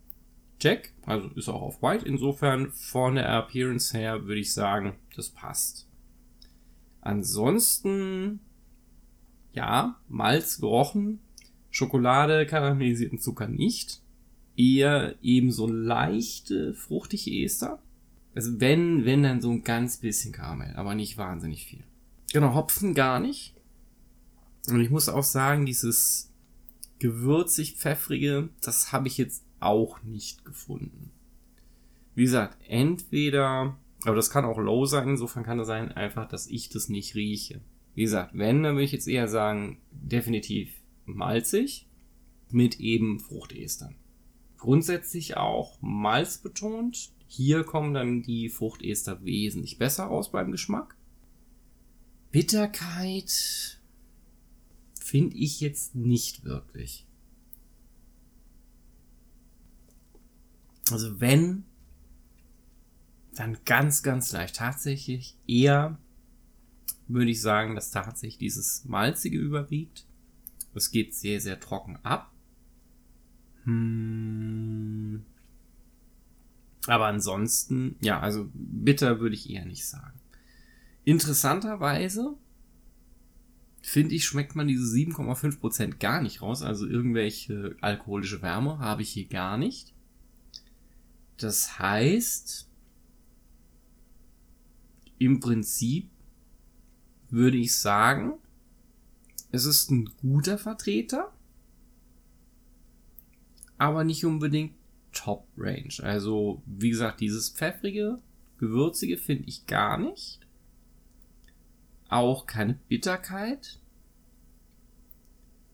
check. 0.58 0.92
Also 1.06 1.28
ist 1.30 1.48
auch 1.48 1.62
auf 1.62 1.82
White. 1.82 2.06
Insofern 2.06 2.70
von 2.72 3.14
der 3.14 3.28
Appearance 3.30 3.96
her 3.96 4.26
würde 4.26 4.40
ich 4.40 4.52
sagen, 4.52 4.94
das 5.16 5.30
passt. 5.30 5.88
Ansonsten, 7.00 8.40
ja, 9.54 9.98
Malz 10.08 10.60
gerochen, 10.60 11.20
Schokolade, 11.70 12.44
karamellisierten 12.44 13.18
Zucker 13.18 13.48
nicht 13.48 14.01
eher 14.56 15.16
eben 15.22 15.50
so 15.50 15.66
leichte, 15.66 16.74
fruchtige 16.74 17.44
Ester. 17.44 17.82
Also 18.34 18.60
wenn, 18.60 19.04
wenn 19.04 19.22
dann 19.22 19.40
so 19.40 19.50
ein 19.50 19.64
ganz 19.64 19.98
bisschen 19.98 20.32
Karamell, 20.32 20.74
aber 20.76 20.94
nicht 20.94 21.18
wahnsinnig 21.18 21.66
viel. 21.66 21.84
Genau, 22.32 22.54
Hopfen 22.54 22.94
gar 22.94 23.20
nicht. 23.20 23.54
Und 24.68 24.80
ich 24.80 24.90
muss 24.90 25.08
auch 25.08 25.24
sagen, 25.24 25.66
dieses 25.66 26.32
gewürzig-pfeffrige, 26.98 28.48
das 28.62 28.92
habe 28.92 29.08
ich 29.08 29.18
jetzt 29.18 29.44
auch 29.60 30.02
nicht 30.02 30.44
gefunden. 30.44 31.10
Wie 32.14 32.24
gesagt, 32.24 32.58
entweder 32.68 33.76
Aber 34.04 34.16
das 34.16 34.30
kann 34.30 34.44
auch 34.44 34.58
low 34.58 34.84
sein. 34.84 35.08
Insofern 35.10 35.44
kann 35.44 35.60
es 35.60 35.66
sein, 35.66 35.92
einfach, 35.92 36.26
dass 36.28 36.46
ich 36.46 36.68
das 36.68 36.88
nicht 36.88 37.14
rieche. 37.14 37.60
Wie 37.94 38.02
gesagt, 38.02 38.32
wenn, 38.34 38.62
dann 38.62 38.74
würde 38.74 38.84
ich 38.84 38.92
jetzt 38.92 39.08
eher 39.08 39.28
sagen, 39.28 39.78
definitiv 39.90 40.74
malzig 41.04 41.86
mit 42.50 42.80
eben 42.80 43.20
Fruchtestern. 43.20 43.94
Grundsätzlich 44.62 45.36
auch 45.36 45.76
malzbetont. 45.80 47.10
Hier 47.26 47.64
kommen 47.64 47.94
dann 47.94 48.22
die 48.22 48.48
Fruchtester 48.48 49.24
wesentlich 49.24 49.76
besser 49.76 50.04
raus 50.04 50.30
beim 50.30 50.52
Geschmack. 50.52 50.96
Bitterkeit 52.30 53.80
finde 55.00 55.36
ich 55.36 55.58
jetzt 55.58 55.96
nicht 55.96 56.44
wirklich. 56.44 57.08
Also 60.92 61.20
wenn, 61.20 61.64
dann 63.34 63.58
ganz, 63.64 64.04
ganz 64.04 64.30
leicht. 64.30 64.54
Tatsächlich 64.54 65.36
eher 65.48 65.98
würde 67.08 67.32
ich 67.32 67.40
sagen, 67.40 67.74
dass 67.74 67.90
tatsächlich 67.90 68.38
dieses 68.38 68.84
Malzige 68.84 69.38
überwiegt. 69.38 70.06
Es 70.72 70.92
geht 70.92 71.16
sehr, 71.16 71.40
sehr 71.40 71.58
trocken 71.58 71.96
ab. 72.04 72.31
Hm. 73.64 75.24
Aber 76.86 77.06
ansonsten, 77.06 77.96
ja, 78.00 78.20
also 78.20 78.50
bitter 78.54 79.20
würde 79.20 79.34
ich 79.34 79.48
eher 79.48 79.64
nicht 79.64 79.86
sagen. 79.86 80.18
Interessanterweise 81.04 82.36
finde 83.82 84.14
ich, 84.14 84.24
schmeckt 84.24 84.54
man 84.54 84.68
diese 84.68 84.84
7,5% 84.84 85.98
gar 85.98 86.22
nicht 86.22 86.42
raus. 86.42 86.62
Also 86.62 86.86
irgendwelche 86.86 87.76
alkoholische 87.80 88.42
Wärme 88.42 88.78
habe 88.78 89.02
ich 89.02 89.10
hier 89.10 89.26
gar 89.26 89.58
nicht. 89.58 89.92
Das 91.36 91.78
heißt, 91.78 92.68
im 95.18 95.40
Prinzip 95.40 96.10
würde 97.30 97.56
ich 97.56 97.76
sagen, 97.76 98.34
es 99.50 99.64
ist 99.64 99.90
ein 99.90 100.10
guter 100.20 100.58
Vertreter, 100.58 101.32
aber 103.82 104.04
nicht 104.04 104.24
unbedingt 104.24 104.76
Top 105.10 105.48
Range. 105.56 105.92
Also, 106.02 106.62
wie 106.66 106.90
gesagt, 106.90 107.20
dieses 107.20 107.50
pfeffrige, 107.50 108.20
gewürzige 108.58 109.18
finde 109.18 109.48
ich 109.48 109.66
gar 109.66 109.98
nicht. 109.98 110.38
Auch 112.08 112.46
keine 112.46 112.74
Bitterkeit. 112.74 113.80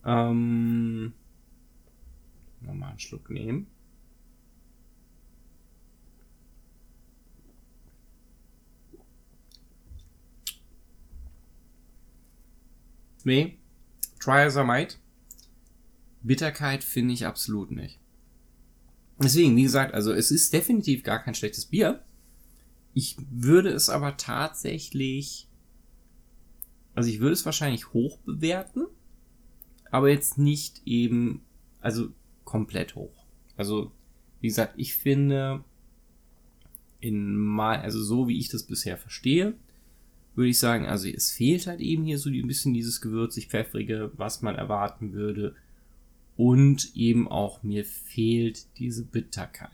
Ähm, 0.07 1.13
nochmal 2.63 2.91
einen 2.91 2.99
Schluck 2.99 3.29
nehmen. 3.29 3.67
Nee, 13.25 13.59
try 14.19 14.47
as 14.47 14.57
I 14.57 14.65
might. 14.65 14.99
Bitterkeit 16.23 16.85
finde 16.85 17.15
ich 17.15 17.27
absolut 17.27 17.71
nicht. 17.71 17.99
Deswegen, 19.21 19.57
wie 19.57 19.65
gesagt, 19.65 19.95
also 19.95 20.13
es 20.13 20.31
ist 20.31 20.53
definitiv 20.53 21.03
gar 21.03 21.19
kein 21.19 21.35
schlechtes 21.35 21.67
Bier. 21.67 22.05
Ich 22.95 23.17
würde 23.31 23.71
es 23.71 23.89
aber 23.89 24.17
tatsächlich, 24.17 25.49
also 26.95 27.11
ich 27.11 27.21
würde 27.21 27.33
es 27.33 27.45
wahrscheinlich 27.45 27.93
hoch 27.93 28.19
bewerten, 28.19 28.87
aber 29.91 30.11
jetzt 30.11 30.39
nicht 30.39 30.83
eben, 30.85 31.43
also 31.81 32.11
komplett 32.45 32.95
hoch. 32.95 33.27
Also, 33.57 33.93
wie 34.41 34.49
gesagt, 34.49 34.75
ich 34.77 34.95
finde, 34.95 35.65
in 37.01 37.35
mal, 37.37 37.81
also 37.81 38.03
so 38.03 38.29
wie 38.29 38.39
ich 38.39 38.49
das 38.49 38.65
bisher 38.65 38.97
verstehe, 38.97 39.55
würde 40.35 40.51
ich 40.51 40.59
sagen, 40.59 40.87
also 40.87 41.09
es 41.09 41.33
fehlt 41.33 41.67
halt 41.67 41.81
eben 41.81 42.05
hier 42.05 42.19
so 42.19 42.31
ein 42.31 42.47
bisschen 42.47 42.73
dieses 42.73 43.01
gewürzig-pfeffrige, 43.01 44.13
was 44.17 44.43
man 44.43 44.55
erwarten 44.55 45.13
würde. 45.13 45.57
Und 46.39 46.95
eben 46.95 47.27
auch 47.27 47.65
mir 47.65 47.85
fehlt 47.85 48.79
diese 48.79 49.05
Bitterkeit, 49.05 49.71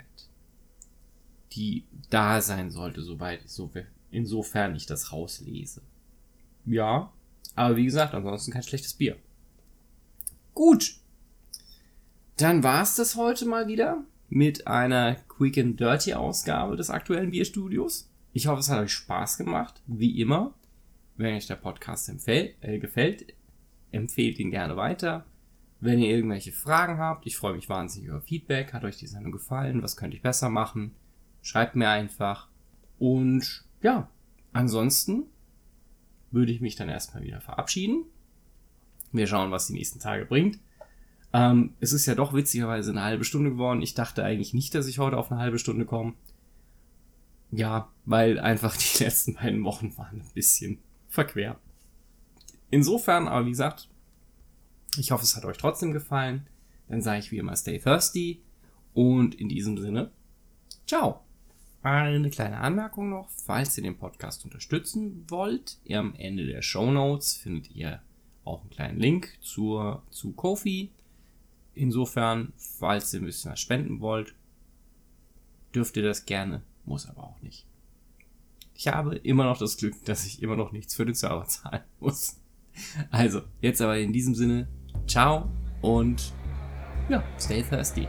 die 1.53 1.85
da 2.09 2.41
sein 2.41 2.71
sollte, 2.71 3.03
soweit 3.03 3.45
ich 3.45 3.51
so, 3.51 3.71
insofern 4.11 4.75
ich 4.75 4.87
das 4.87 5.13
rauslese. 5.13 5.83
Ja, 6.65 7.13
aber 7.55 7.77
wie 7.77 7.85
gesagt, 7.85 8.15
ansonsten 8.15 8.51
kein 8.51 8.63
schlechtes 8.63 8.95
Bier. 8.95 9.19
Gut. 10.55 10.97
Dann 12.39 12.63
war's 12.63 12.97
das 12.97 13.15
heute 13.15 13.45
mal 13.45 13.69
wieder 13.69 14.03
mit 14.31 14.67
einer 14.67 15.17
Quick 15.29 15.59
and 15.59 15.79
Dirty 15.79 16.15
Ausgabe 16.15 16.77
des 16.77 16.89
aktuellen 16.89 17.31
Bierstudios. 17.31 18.11
Ich 18.33 18.47
hoffe, 18.47 18.61
es 18.61 18.71
hat 18.71 18.81
euch 18.81 18.93
Spaß 18.93 19.37
gemacht, 19.37 19.83
wie 19.87 20.19
immer. 20.19 20.55
Wenn 21.19 21.37
euch 21.37 21.47
der 21.47 21.57
Podcast 21.57 22.09
empfällt, 22.09 22.57
äh, 22.63 22.79
gefällt, 22.79 23.35
empfehlt 23.93 24.39
ihn 24.39 24.51
gerne 24.51 24.79
weiter. 24.79 25.27
Wenn 25.81 25.99
ihr 25.99 26.11
irgendwelche 26.11 26.53
Fragen 26.53 26.99
habt, 26.99 27.27
ich 27.27 27.37
freue 27.37 27.55
mich 27.55 27.69
wahnsinnig 27.69 28.09
über 28.09 28.21
Feedback. 28.21 28.73
Hat 28.73 28.85
euch 28.85 28.97
die 28.97 29.07
Sendung 29.07 29.33
gefallen? 29.33 29.83
Was 29.83 29.97
könnte 29.97 30.17
ich 30.17 30.23
besser 30.23 30.49
machen? 30.49 30.95
Schreibt 31.43 31.77
mir 31.77 31.89
einfach. 31.89 32.49
Und 32.99 33.65
ja, 33.83 34.09
ansonsten 34.53 35.25
würde 36.31 36.53
ich 36.53 36.61
mich 36.61 36.77
dann 36.77 36.89
erstmal 36.89 37.23
wieder 37.23 37.41
verabschieden. 37.41 38.05
Wir 39.13 39.27
schauen, 39.27 39.51
was 39.51 39.67
die 39.67 39.75
nächsten 39.75 40.01
Tage 40.01 40.25
bringt. 40.25 40.59
Ähm, 41.33 41.75
es 41.81 41.93
ist 41.93 42.07
ja 42.07 42.15
doch 42.15 42.33
witzigerweise 42.33 42.93
eine 42.93 43.03
halbe 43.03 43.25
Stunde 43.25 43.51
geworden. 43.51 43.83
Ich 43.83 43.95
dachte 43.95 44.25
eigentlich 44.25 44.55
nicht, 44.55 44.75
dass 44.75 44.87
ich 44.87 44.99
heute 44.99 45.17
auf 45.17 45.31
eine 45.31 45.41
halbe 45.41 45.59
Stunde 45.59 45.85
komme. 45.85 46.15
Ja, 47.51 47.91
weil 48.05 48.39
einfach 48.39 48.77
die 48.77 49.05
letzten 49.05 49.35
beiden 49.35 49.65
Wochen 49.65 49.97
waren 49.97 50.21
ein 50.21 50.33
bisschen 50.35 50.79
verquer. 51.09 51.59
Insofern, 52.71 53.29
aber 53.29 53.47
wie 53.47 53.51
gesagt, 53.51 53.89
ich 54.99 55.11
hoffe, 55.11 55.25
es 55.25 55.37
hat 55.37 55.45
euch 55.45 55.59
trotzdem 55.59 55.93
gefallen. 55.93 56.47
Dann 56.89 57.03
sage 57.03 57.21
ich 57.21 57.31
wie 57.31 57.39
immer 57.39 57.57
Stay 57.57 57.79
Thirsty. 57.79 58.43
Und 58.93 59.35
in 59.35 59.49
diesem 59.49 59.79
Sinne, 59.79 60.11
ciao. 60.87 61.21
Eine 61.83 62.31
kleine 62.31 62.59
Anmerkung 62.59 63.11
noch, 63.11 63.29
falls 63.29 63.77
ihr 63.77 63.85
den 63.85 63.99
Podcast 63.99 64.45
unterstützen 64.45 65.27
wollt, 65.29 65.77
am 65.91 66.15
Ende 66.15 66.47
der 66.47 66.63
Show 66.63 66.91
Notes 66.91 67.35
findet 67.35 67.71
ihr 67.73 68.01
auch 68.45 68.63
einen 68.63 68.71
kleinen 68.71 68.99
Link 68.99 69.37
zur, 69.43 70.03
zu 70.11 70.33
Kofi. 70.33 70.91
Insofern, 71.75 72.55
falls 72.57 73.13
ihr 73.13 73.21
ein 73.21 73.27
bisschen 73.27 73.53
was 73.53 73.61
spenden 73.61 74.01
wollt, 74.01 74.35
dürft 75.75 75.97
ihr 75.97 76.05
das 76.05 76.25
gerne, 76.25 76.63
muss 76.87 77.07
aber 77.07 77.25
auch 77.25 77.43
nicht. 77.43 77.67
Ich 78.75 78.89
habe 78.89 79.17
immer 79.17 79.45
noch 79.45 79.59
das 79.59 79.77
Glück, 79.77 80.05
dass 80.05 80.27
ich 80.27 80.43
immer 80.43 80.57
noch 80.57 80.73
nichts 80.73 80.95
für 80.95 81.05
den 81.05 81.15
Server 81.15 81.45
zahlen 81.49 81.83
muss. 82.01 82.41
Also, 83.11 83.43
jetzt 83.61 83.81
aber 83.81 83.99
in 83.99 84.13
diesem 84.13 84.35
Sinne, 84.35 84.69
Ciao 85.07 85.49
und 85.83 86.33
ja, 87.09 87.23
stay 87.39 87.63
thirsty. 87.63 88.09